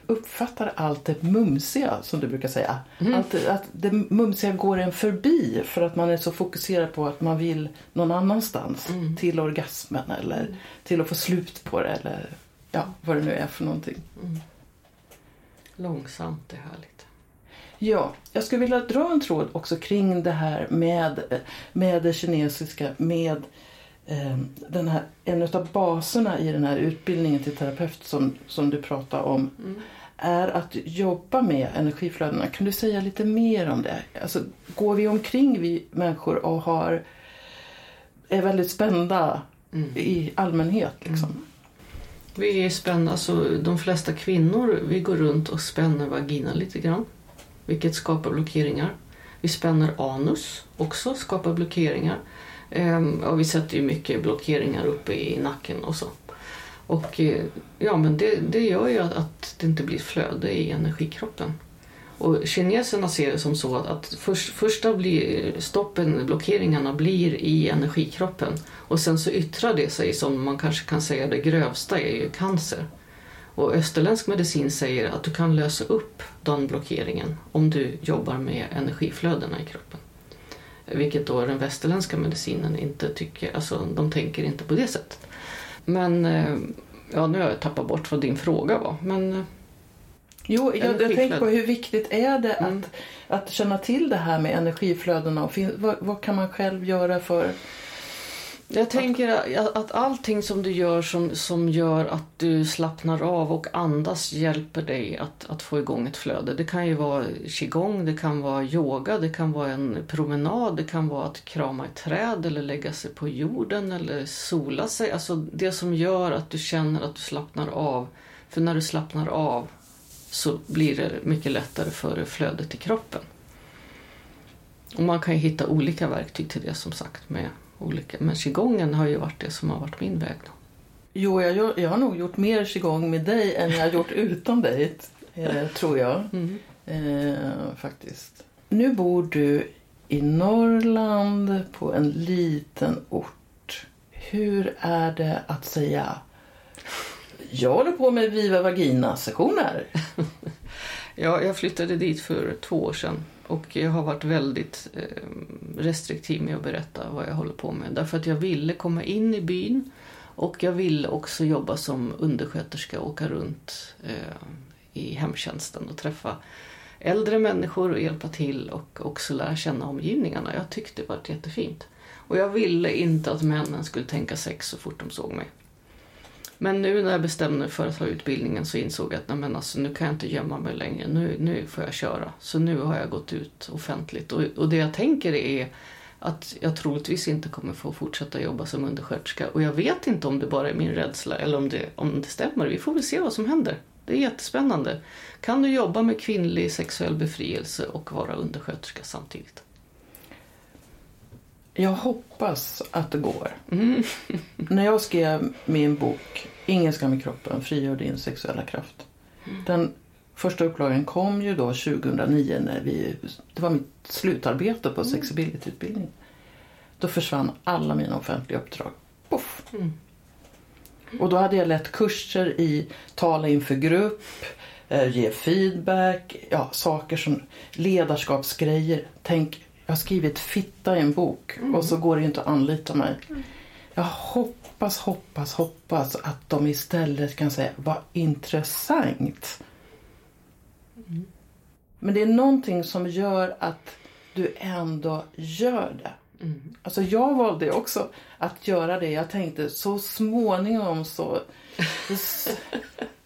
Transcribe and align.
uppfattar 0.07 0.73
allt 0.75 1.05
det 1.05 1.23
mumsiga 1.23 1.97
som 2.01 2.19
du 2.19 2.27
brukar 2.27 2.47
säga. 2.49 2.79
Allt, 3.15 3.31
det- 3.31 3.51
att 3.51 3.63
det 3.71 3.91
mumsiga 3.91 4.51
går 4.51 4.77
en 4.77 4.91
förbi 4.91 5.61
för 5.65 5.81
att 5.81 5.95
man 5.95 6.09
är 6.09 6.17
så 6.17 6.31
fokuserad 6.31 6.93
på 6.93 7.07
att 7.07 7.21
man 7.21 7.37
vill 7.37 7.69
någon 7.93 8.11
annanstans. 8.11 8.87
Till 9.17 9.39
orgasmen 9.39 10.11
eller 10.11 10.55
till 10.83 11.01
att 11.01 11.07
få 11.07 11.15
slut 11.15 11.63
på 11.63 11.79
det 11.81 11.89
eller 11.89 12.29
ja, 12.71 12.83
vad 13.01 13.17
det 13.17 13.23
nu 13.23 13.31
är 13.33 13.47
för 13.47 13.63
någonting. 13.65 13.97
Långsamt 15.75 16.53
är 16.53 16.57
härligt. 16.57 17.05
Ja, 17.79 18.13
jag 18.33 18.43
skulle 18.43 18.61
vilja 18.61 18.79
dra 18.79 19.11
en 19.11 19.21
tråd 19.21 19.47
också 19.51 19.75
kring 19.75 20.23
det 20.23 20.31
här 20.31 20.67
med, 20.69 21.19
med 21.73 22.03
det 22.03 22.13
kinesiska, 22.13 22.89
med 22.97 23.43
eh, 24.05 24.37
den 24.69 24.87
här, 24.87 25.03
en 25.25 25.41
av 25.41 25.67
baserna 25.73 26.39
i 26.39 26.51
den 26.51 26.63
här 26.63 26.77
utbildningen 26.77 27.43
till 27.43 27.55
terapeut 27.55 28.03
som, 28.03 28.35
som 28.47 28.69
du 28.69 28.81
pratar 28.81 29.21
om 29.21 29.49
är 30.17 30.47
att 30.47 30.75
jobba 30.85 31.41
med 31.41 31.67
energiflödena. 31.75 32.47
Kan 32.47 32.65
du 32.65 32.71
säga 32.71 33.01
lite 33.01 33.25
mer 33.25 33.69
om 33.69 33.81
det? 33.81 34.03
Alltså, 34.21 34.43
går 34.75 34.95
vi 34.95 35.07
omkring 35.07 35.61
vi 35.61 35.85
människor 35.91 36.45
och 36.45 36.61
har, 36.61 37.03
är 38.29 38.41
väldigt 38.41 38.71
spända 38.71 39.41
i 39.95 40.31
allmänhet? 40.35 40.95
Liksom? 40.99 41.45
Vi 42.35 42.65
är 42.65 42.69
spända, 42.69 43.11
alltså 43.11 43.43
de 43.61 43.77
flesta 43.77 44.13
kvinnor 44.13 44.79
vi 44.87 44.99
går 44.99 45.15
runt 45.15 45.49
och 45.49 45.61
spänner 45.61 46.07
vagina 46.07 46.53
lite 46.53 46.79
grann. 46.79 47.05
Vilket 47.69 47.95
skapar 47.95 48.31
blockeringar. 48.31 48.95
Vi 49.41 49.49
spänner 49.49 49.93
anus 49.97 50.63
också, 50.77 51.13
skapar 51.13 51.53
blockeringar. 51.53 52.19
Ehm, 52.71 53.23
och 53.23 53.39
vi 53.39 53.45
sätter 53.45 53.77
ju 53.77 53.83
mycket 53.83 54.23
blockeringar 54.23 54.85
uppe 54.85 55.13
i 55.13 55.39
nacken 55.39 55.83
och 55.83 55.95
så. 55.95 56.07
Och 56.87 57.19
eh, 57.19 57.43
ja, 57.79 57.97
men 57.97 58.17
det, 58.17 58.39
det 58.49 58.59
gör 58.59 58.87
ju 58.87 58.99
att, 58.99 59.13
att 59.13 59.55
det 59.59 59.67
inte 59.67 59.83
blir 59.83 59.99
flöde 59.99 60.51
i 60.51 60.71
energikroppen. 60.71 61.53
Och 62.17 62.47
kineserna 62.47 63.09
ser 63.09 63.31
det 63.31 63.39
som 63.39 63.55
så 63.55 63.75
att, 63.75 63.87
att 63.87 64.05
först, 64.19 64.49
första 64.49 64.93
blir, 64.93 65.53
stoppen, 65.59 66.25
blockeringarna 66.25 66.93
blir 66.93 67.33
i 67.35 67.69
energikroppen 67.69 68.53
och 68.69 68.99
sen 68.99 69.19
så 69.19 69.31
yttrar 69.31 69.73
det 69.73 69.89
sig 69.89 70.13
som 70.13 70.43
man 70.43 70.57
kanske 70.57 70.89
kan 70.89 71.01
säga 71.01 71.27
det 71.27 71.37
grövsta 71.37 71.99
är 71.99 72.15
ju 72.15 72.29
cancer. 72.29 72.85
Och 73.59 73.73
österländsk 73.75 74.27
medicin 74.27 74.71
säger 74.71 75.09
att 75.09 75.23
du 75.23 75.31
kan 75.31 75.55
lösa 75.55 75.83
upp 75.83 76.23
den 76.41 76.67
blockeringen 76.67 77.37
om 77.51 77.69
du 77.69 77.97
jobbar 78.01 78.37
med 78.37 78.65
energiflödena 78.71 79.61
i 79.61 79.65
kroppen. 79.65 79.99
Vilket 80.85 81.27
då 81.27 81.45
den 81.45 81.57
västerländska 81.57 82.17
medicinen 82.17 82.79
inte 82.79 83.13
tycker, 83.13 83.55
alltså 83.55 83.87
de 83.95 84.11
tänker 84.11 84.43
inte 84.43 84.63
på 84.63 84.73
det 84.73 84.87
sättet. 84.87 85.27
Men, 85.85 86.25
eh, 86.25 86.57
ja 87.13 87.27
nu 87.27 87.41
har 87.41 87.49
jag 87.49 87.59
tappat 87.59 87.87
bort 87.87 88.11
vad 88.11 88.21
din 88.21 88.37
fråga 88.37 88.77
var. 88.77 88.95
Men 89.01 89.33
eh, 89.33 89.43
Jo, 90.45 90.71
jag, 90.75 91.01
jag 91.01 91.15
tänker 91.15 91.39
på 91.39 91.45
hur 91.45 91.67
viktigt 91.67 92.07
är 92.09 92.39
det 92.39 92.53
Mm. 92.53 92.77
att, 92.77 92.89
att 93.27 93.49
känna 93.49 93.77
till 93.77 94.09
det 94.09 94.15
här 94.15 94.39
med 94.39 94.57
energiflödena 94.57 95.43
och 95.43 95.57
vad, 95.75 95.95
vad 95.99 96.21
kan 96.21 96.35
man 96.35 96.49
själv 96.49 96.85
göra 96.85 97.19
för 97.19 97.51
jag 98.71 98.89
tänker 98.89 99.27
att, 99.57 99.77
att 99.77 99.91
allting 99.91 100.43
som 100.43 100.63
du 100.63 100.71
gör 100.71 101.01
som, 101.01 101.35
som 101.35 101.69
gör 101.69 102.05
att 102.05 102.23
du 102.37 102.65
slappnar 102.65 103.21
av 103.21 103.51
och 103.51 103.67
andas 103.73 104.33
hjälper 104.33 104.81
dig 104.81 105.17
att, 105.17 105.45
att 105.49 105.61
få 105.61 105.79
igång 105.79 106.07
ett 106.07 106.17
flöde. 106.17 106.53
Det 106.53 106.63
kan 106.63 106.87
ju 106.87 106.93
vara 106.93 107.25
qigong, 107.47 108.05
det 108.05 108.13
kan 108.13 108.41
vara 108.41 108.63
yoga, 108.63 109.19
det 109.19 109.29
kan 109.29 109.51
vara 109.51 109.71
en 109.71 109.97
promenad, 110.07 110.75
det 110.75 110.83
kan 110.83 111.07
vara 111.07 111.25
att 111.25 111.45
krama 111.45 111.85
ett 111.85 111.95
träd 111.95 112.45
eller 112.45 112.61
lägga 112.61 112.93
sig 112.93 113.13
på 113.13 113.27
jorden 113.27 113.91
eller 113.91 114.25
sola 114.25 114.87
sig. 114.87 115.11
Alltså 115.11 115.35
det 115.35 115.71
som 115.71 115.93
gör 115.93 116.31
att 116.31 116.49
du 116.49 116.57
känner 116.57 117.01
att 117.01 117.15
du 117.15 117.21
slappnar 117.21 117.67
av. 117.67 118.07
För 118.49 118.61
när 118.61 118.75
du 118.75 118.81
slappnar 118.81 119.27
av 119.27 119.67
så 120.29 120.59
blir 120.65 120.95
det 120.95 121.11
mycket 121.23 121.51
lättare 121.51 121.89
för 121.89 122.25
flödet 122.25 122.73
i 122.73 122.77
kroppen. 122.77 123.21
Och 124.95 125.03
man 125.03 125.19
kan 125.19 125.33
ju 125.33 125.39
hitta 125.39 125.67
olika 125.67 126.07
verktyg 126.07 126.49
till 126.49 126.61
det 126.61 126.73
som 126.73 126.91
sagt 126.91 127.29
med 127.29 127.49
olika. 127.79 128.17
Men 128.19 128.35
qigongen 128.35 128.93
har 128.93 129.07
ju 129.07 129.17
varit 129.17 129.39
det 129.39 129.51
som 129.51 129.69
har 129.69 129.79
varit 129.79 130.01
min 130.01 130.19
väg. 130.19 130.35
Då. 130.45 130.51
Jo, 131.13 131.41
jag, 131.41 131.79
jag 131.79 131.89
har 131.89 131.97
nog 131.97 132.17
gjort 132.17 132.37
mer 132.37 132.65
qigong 132.65 133.11
med 133.11 133.21
dig 133.21 133.55
än 133.55 133.71
jag 133.71 133.79
har 133.79 133.91
gjort 133.91 134.11
utan 134.11 134.61
dig, 134.61 134.95
eh, 135.33 135.67
tror 135.67 135.97
jag. 135.97 136.23
Eh, 136.85 137.33
faktiskt. 137.77 138.43
Nu 138.69 138.93
bor 138.93 139.23
du 139.23 139.71
i 140.07 140.21
Norrland 140.21 141.63
på 141.71 141.93
en 141.93 142.09
liten 142.09 143.05
ort. 143.09 143.87
Hur 144.11 144.75
är 144.79 145.11
det 145.11 145.43
att 145.47 145.65
säga 145.65 146.19
jag 147.51 147.73
håller 147.73 147.91
på 147.91 148.11
med 148.11 148.31
Viva 148.31 148.61
Vagina-sessioner? 148.61 149.83
Ja, 151.21 151.41
jag 151.41 151.57
flyttade 151.57 151.95
dit 151.95 152.21
för 152.21 152.55
två 152.61 152.83
år 152.83 152.93
sedan 152.93 153.17
och 153.49 153.75
jag 153.75 153.91
har 153.91 154.03
varit 154.03 154.23
väldigt 154.23 154.87
eh, 154.93 155.03
restriktiv 155.77 156.41
med 156.41 156.55
att 156.55 156.63
berätta 156.63 157.09
vad 157.09 157.27
jag 157.27 157.33
håller 157.33 157.53
på 157.53 157.71
med. 157.71 157.91
Därför 157.91 158.17
att 158.17 158.25
jag 158.25 158.35
ville 158.35 158.73
komma 158.73 159.03
in 159.03 159.35
i 159.35 159.41
byn 159.41 159.91
och 160.35 160.63
jag 160.63 160.71
ville 160.71 161.07
också 161.07 161.45
jobba 161.45 161.77
som 161.77 162.13
undersköterska 162.17 162.99
och 162.99 163.09
åka 163.09 163.27
runt 163.27 163.95
eh, 164.03 164.35
i 164.93 165.13
hemtjänsten 165.13 165.89
och 165.89 165.97
träffa 165.97 166.35
äldre 166.99 167.39
människor 167.39 167.91
och 167.91 167.99
hjälpa 167.99 168.27
till 168.27 168.69
och 168.69 169.05
också 169.05 169.33
lära 169.33 169.55
känna 169.55 169.85
omgivningarna. 169.85 170.55
Jag 170.55 170.69
tyckte 170.69 171.01
det 171.01 171.09
var 171.09 171.19
jättefint. 171.25 171.87
Och 172.27 172.37
jag 172.37 172.49
ville 172.49 172.91
inte 172.91 173.31
att 173.31 173.41
männen 173.41 173.83
skulle 173.83 174.05
tänka 174.05 174.37
sex 174.37 174.67
så 174.67 174.77
fort 174.77 174.99
de 174.99 175.09
såg 175.09 175.33
mig. 175.33 175.47
Men 176.61 176.81
nu 176.81 177.03
när 177.03 177.11
jag 177.11 177.21
bestämde 177.21 177.59
mig 177.59 177.69
för 177.69 177.87
att 177.87 177.99
ha 177.99 178.05
utbildningen 178.05 178.65
så 178.65 178.77
insåg 178.77 179.13
jag 179.13 179.19
att 179.19 179.27
nej, 179.27 179.37
men 179.37 179.55
alltså, 179.55 179.79
nu 179.79 179.93
kan 179.93 180.07
jag 180.07 180.15
inte 180.15 180.33
gömma 180.33 180.57
mig 180.59 180.75
längre. 180.75 181.07
Nu, 181.07 181.35
nu 181.39 181.65
får 181.65 181.83
jag 181.83 181.93
köra. 181.93 182.33
Så 182.39 182.59
nu 182.59 182.77
har 182.77 182.97
jag 182.97 183.09
gått 183.09 183.33
ut 183.33 183.69
offentligt. 183.71 184.31
Och, 184.31 184.43
och 184.55 184.69
det 184.69 184.75
jag 184.75 184.93
tänker 184.93 185.33
är 185.33 185.67
att 186.19 186.57
jag 186.59 186.75
troligtvis 186.75 187.27
inte 187.27 187.49
kommer 187.49 187.73
få 187.73 187.91
fortsätta 187.93 188.41
jobba 188.41 188.65
som 188.65 188.85
undersköterska. 188.85 189.49
Och 189.49 189.61
jag 189.61 189.73
vet 189.73 190.07
inte 190.07 190.27
om 190.27 190.39
det 190.39 190.47
bara 190.47 190.69
är 190.69 190.73
min 190.73 190.91
rädsla 190.91 191.35
eller 191.35 191.57
om 191.57 191.69
det, 191.69 191.89
om 191.95 192.21
det 192.21 192.27
stämmer. 192.27 192.67
Vi 192.67 192.77
får 192.77 192.93
väl 192.93 193.03
se 193.03 193.19
vad 193.19 193.33
som 193.33 193.45
händer. 193.45 193.77
Det 194.05 194.13
är 194.13 194.17
jättespännande. 194.17 195.01
Kan 195.41 195.61
du 195.61 195.69
jobba 195.73 196.01
med 196.01 196.21
kvinnlig 196.21 196.71
sexuell 196.71 197.15
befrielse 197.15 197.85
och 197.85 198.11
vara 198.11 198.33
undersköterska 198.33 199.03
samtidigt? 199.03 199.63
Jag 201.81 201.91
hoppas 201.91 202.81
att 202.91 203.11
det 203.11 203.17
går. 203.17 203.55
Mm. 203.71 204.03
När 204.55 204.85
jag 204.85 205.01
skrev 205.01 205.53
min 205.65 205.95
bok 205.95 206.47
Ingen 206.65 206.93
skam 206.93 207.13
i 207.13 207.21
kroppen, 207.21 207.61
frigör 207.61 207.95
din 207.95 208.17
sexuella 208.17 208.61
kraft. 208.61 209.07
Mm. 209.47 209.63
Den 209.65 209.93
första 210.35 210.65
upplagan 210.65 211.05
kom 211.05 211.41
ju 211.41 211.55
då 211.55 211.65
2009 211.73 212.59
när 212.59 212.81
vi, 212.81 213.15
det 213.53 213.61
var 213.61 213.69
mitt 213.69 213.91
slutarbete 214.03 214.89
på 214.89 215.01
mm. 215.01 215.13
sexability-utbildning. 215.13 216.07
Då 216.99 217.07
försvann 217.07 217.51
alla 217.63 217.95
mina 217.95 218.17
offentliga 218.17 218.59
uppdrag. 218.59 218.91
Puff. 219.29 219.63
Mm. 219.73 219.93
Och 221.19 221.29
då 221.29 221.37
hade 221.37 221.55
jag 221.55 221.67
lett 221.67 221.91
kurser 221.91 222.61
i 222.61 222.87
tala 223.15 223.47
inför 223.47 223.75
grupp, 223.75 224.23
eh, 224.89 225.17
ge 225.17 225.31
feedback, 225.31 226.35
ja, 226.49 226.69
saker 226.71 227.17
som 227.17 227.41
ledarskapsgrejer. 227.71 229.07
Tänk 229.23 229.65
jag 229.89 229.93
har 229.93 229.99
skrivit 229.99 230.39
fitta 230.39 230.97
i 230.97 231.01
en 231.01 231.13
bok 231.13 231.57
mm. 231.57 231.75
och 231.75 231.85
så 231.85 231.97
går 231.97 232.15
det 232.15 232.23
inte 232.23 232.41
att 232.41 232.47
anlita 232.47 232.93
mig. 232.93 233.19
Mm. 233.29 233.43
Jag 233.93 234.03
hoppas, 234.03 234.97
hoppas, 234.97 235.53
hoppas 235.53 236.15
att 236.15 236.49
de 236.49 236.67
istället 236.67 237.35
kan 237.35 237.51
säga 237.51 237.71
vad 237.75 237.97
intressant. 238.13 239.63
Mm. 240.95 241.25
Men 241.99 242.13
det 242.13 242.21
är 242.21 242.25
någonting 242.25 242.83
som 242.83 243.07
gör 243.07 243.55
att 243.59 243.95
du 244.33 244.53
ändå 244.57 245.23
gör 245.35 245.93
det. 246.03 246.43
Mm. 246.45 246.75
Alltså 246.83 247.01
jag 247.01 247.35
valde 247.35 247.71
också 247.71 248.09
att 248.37 248.67
göra 248.67 248.99
det. 248.99 249.11
Jag 249.11 249.29
tänkte 249.29 249.69
så 249.69 249.99
småningom 249.99 251.05
så 251.05 251.39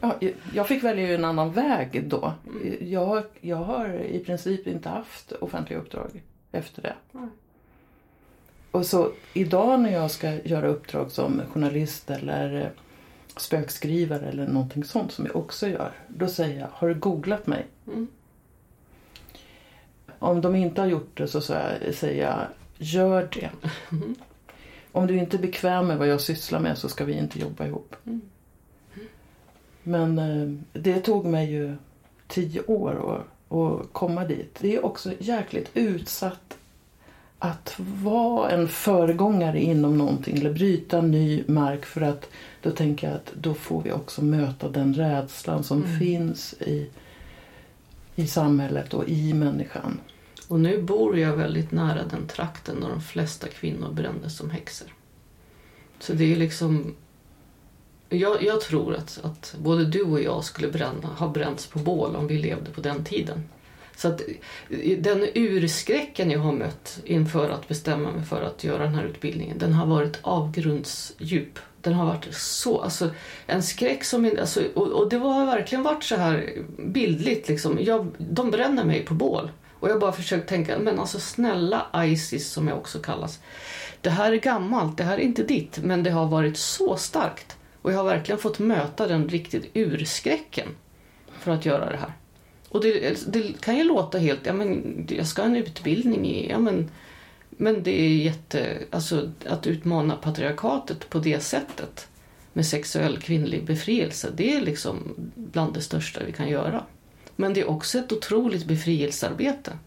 Ja, 0.00 0.18
jag 0.54 0.68
fick 0.68 0.84
välja 0.84 1.14
en 1.14 1.24
annan 1.24 1.52
väg 1.52 2.04
då. 2.08 2.32
Jag, 2.80 3.24
jag 3.40 3.56
har 3.56 3.88
i 4.00 4.18
princip 4.18 4.66
inte 4.66 4.88
haft 4.88 5.32
offentliga 5.32 5.78
uppdrag 5.78 6.22
efter 6.52 6.82
det. 6.82 6.94
Och 8.70 8.86
så 8.86 9.12
idag 9.34 9.80
när 9.80 9.92
jag 9.92 10.10
ska 10.10 10.34
göra 10.44 10.68
uppdrag 10.68 11.10
som 11.10 11.42
journalist 11.52 12.10
eller 12.10 12.72
spökskrivare 13.36 14.26
eller 14.26 14.48
någonting 14.48 14.84
sånt 14.84 15.12
som 15.12 15.26
jag 15.26 15.36
också 15.36 15.68
gör. 15.68 15.92
Då 16.08 16.26
säger 16.28 16.60
jag, 16.60 16.68
har 16.72 16.88
du 16.88 16.94
googlat 16.94 17.46
mig? 17.46 17.66
Mm. 17.86 18.08
Om 20.18 20.40
de 20.40 20.54
inte 20.56 20.80
har 20.80 20.88
gjort 20.88 21.18
det 21.18 21.28
så 21.28 21.40
säger 21.40 22.22
jag, 22.22 22.46
gör 22.78 23.28
det. 23.32 23.50
Mm. 23.92 24.14
Om 24.92 25.06
du 25.06 25.18
inte 25.18 25.36
är 25.36 25.38
bekväm 25.38 25.86
med 25.86 25.98
vad 25.98 26.08
jag 26.08 26.20
sysslar 26.20 26.60
med 26.60 26.78
så 26.78 26.88
ska 26.88 27.04
vi 27.04 27.12
inte 27.12 27.38
jobba 27.38 27.66
ihop. 27.66 27.96
Mm. 28.06 28.20
Men 29.90 30.18
eh, 30.18 30.80
det 30.80 31.00
tog 31.00 31.24
mig 31.24 31.50
ju 31.50 31.76
tio 32.28 32.62
år 32.62 33.24
att, 33.48 33.92
komma 33.92 34.24
dit. 34.24 34.58
Det 34.60 34.76
är 34.76 34.84
också 34.84 35.12
jäkligt 35.18 35.70
utsatt 35.74 36.58
att 37.38 37.74
vara 38.02 38.50
en 38.50 38.68
föregångare 38.68 39.60
inom 39.60 39.98
någonting 39.98 40.38
eller 40.38 40.52
bryta 40.52 41.00
ny 41.00 41.44
mark 41.46 41.84
för 41.84 42.00
att 42.00 42.28
då 42.62 42.70
tänker 42.70 43.06
jag 43.06 43.16
att 43.16 43.32
då 43.34 43.54
får 43.54 43.82
vi 43.82 43.92
också 43.92 44.24
möta 44.24 44.68
den 44.68 44.94
rädslan 44.94 45.64
som 45.64 45.84
mm. 45.84 45.98
finns 45.98 46.54
i, 46.60 46.90
i 48.14 48.26
samhället 48.26 48.94
och 48.94 49.08
i 49.08 49.34
människan. 49.34 50.00
Och 50.48 50.60
nu 50.60 50.82
bor 50.82 51.18
jag 51.18 51.36
väldigt 51.36 51.72
nära 51.72 52.04
den 52.10 52.26
trakten 52.26 52.80
där 52.80 52.88
de 52.88 53.00
flesta 53.00 53.48
kvinnor 53.48 53.92
brändes 53.92 54.36
som 54.36 54.50
häxor. 54.50 54.88
Så 55.98 56.12
det 56.12 56.32
är 56.32 56.36
liksom 56.36 56.94
jag, 58.10 58.42
jag, 58.42 58.60
tror 58.60 58.94
att, 58.94 59.20
att 59.22 59.54
både 59.58 59.84
du 59.84 60.02
och 60.02 60.22
jag 60.22 60.44
skulle 60.44 60.68
bränna, 60.68 61.08
ha 61.18 61.28
bränts 61.28 61.66
på 61.66 61.78
bål 61.78 62.16
om 62.16 62.26
vi 62.26 62.38
levde 62.38 62.70
på 62.70 62.80
den 62.80 63.04
tiden. 63.04 63.42
Så 63.96 64.08
att 64.08 64.22
den 64.98 65.26
urskräcken 65.34 66.30
jag 66.30 66.40
har 66.40 66.52
mött 66.52 67.00
inför 67.04 67.50
att 67.50 67.68
bestämma 67.68 68.12
mig 68.12 68.24
för 68.24 68.42
att 68.42 68.64
göra 68.64 68.84
den 68.84 68.94
här 68.94 69.04
utbildningen, 69.04 69.58
den 69.58 69.72
har 69.72 69.86
varit 69.86 70.18
avgrundsdjup. 70.22 71.58
Den 71.80 71.92
har 71.92 72.06
varit 72.06 72.34
så, 72.34 72.80
alltså 72.80 73.10
en 73.46 73.62
skräck 73.62 74.04
som, 74.04 74.30
alltså, 74.40 74.62
och, 74.74 74.86
och 74.86 75.08
det 75.08 75.16
har 75.16 75.46
verkligen 75.46 75.82
varit 75.82 76.04
så 76.04 76.16
här 76.16 76.52
bildligt 76.78 77.48
liksom. 77.48 77.78
Jag, 77.80 78.06
de 78.18 78.50
bränner 78.50 78.84
mig 78.84 79.04
på 79.04 79.14
bål. 79.14 79.50
Och 79.80 79.90
jag 79.90 80.00
bara 80.00 80.12
försökt 80.12 80.48
tänka, 80.48 80.78
men 80.78 81.00
alltså 81.00 81.20
snälla 81.20 81.86
Isis 82.04 82.52
som 82.52 82.68
jag 82.68 82.78
också 82.78 82.98
kallas. 82.98 83.38
Det 84.00 84.10
här 84.10 84.32
är 84.32 84.36
gammalt, 84.36 84.96
det 84.96 85.04
här 85.04 85.18
är 85.18 85.22
inte 85.22 85.42
ditt, 85.42 85.78
men 85.78 86.02
det 86.02 86.10
har 86.10 86.26
varit 86.26 86.56
så 86.56 86.96
starkt. 86.96 87.56
Och 87.82 87.92
jag 87.92 87.96
har 87.96 88.04
verkligen 88.04 88.38
fått 88.38 88.58
möta 88.58 89.06
den 89.06 89.28
riktigt 89.28 89.70
urskräcken 89.74 90.68
för 91.38 91.52
att 91.52 91.66
göra 91.66 91.90
det 91.90 91.96
här. 91.96 92.12
Och 92.68 92.82
det, 92.82 93.32
det, 93.32 93.60
kan 93.60 93.76
ju 93.76 93.84
låta 93.84 94.18
helt, 94.18 94.46
ja 94.46 94.52
men 94.52 95.06
jag 95.10 95.26
ska 95.26 95.42
ha 95.42 95.48
en 95.48 95.56
utbildning 95.56 96.26
i, 96.26 96.50
ja 96.50 96.58
men, 96.58 96.90
men 97.50 97.82
det 97.82 98.00
är 98.00 98.08
jätte, 98.08 98.78
alltså 98.90 99.30
att 99.46 99.66
utmana 99.66 100.16
patriarkatet 100.16 101.10
på 101.10 101.18
det 101.18 101.40
sättet 101.40 102.08
med 102.52 102.66
sexuell 102.66 103.18
kvinnlig 103.18 103.64
befrielse, 103.64 104.30
det 104.36 104.56
är 104.56 104.60
liksom 104.60 105.14
bland 105.34 105.74
det 105.74 105.80
största 105.80 106.24
vi 106.24 106.32
kan 106.32 106.48
göra. 106.48 106.84
Men 107.36 107.54
det 107.54 107.60
är 107.60 107.70
också 107.70 107.98
ett 107.98 108.12
otroligt 108.12 108.64
befrielsearbete. 108.64 109.78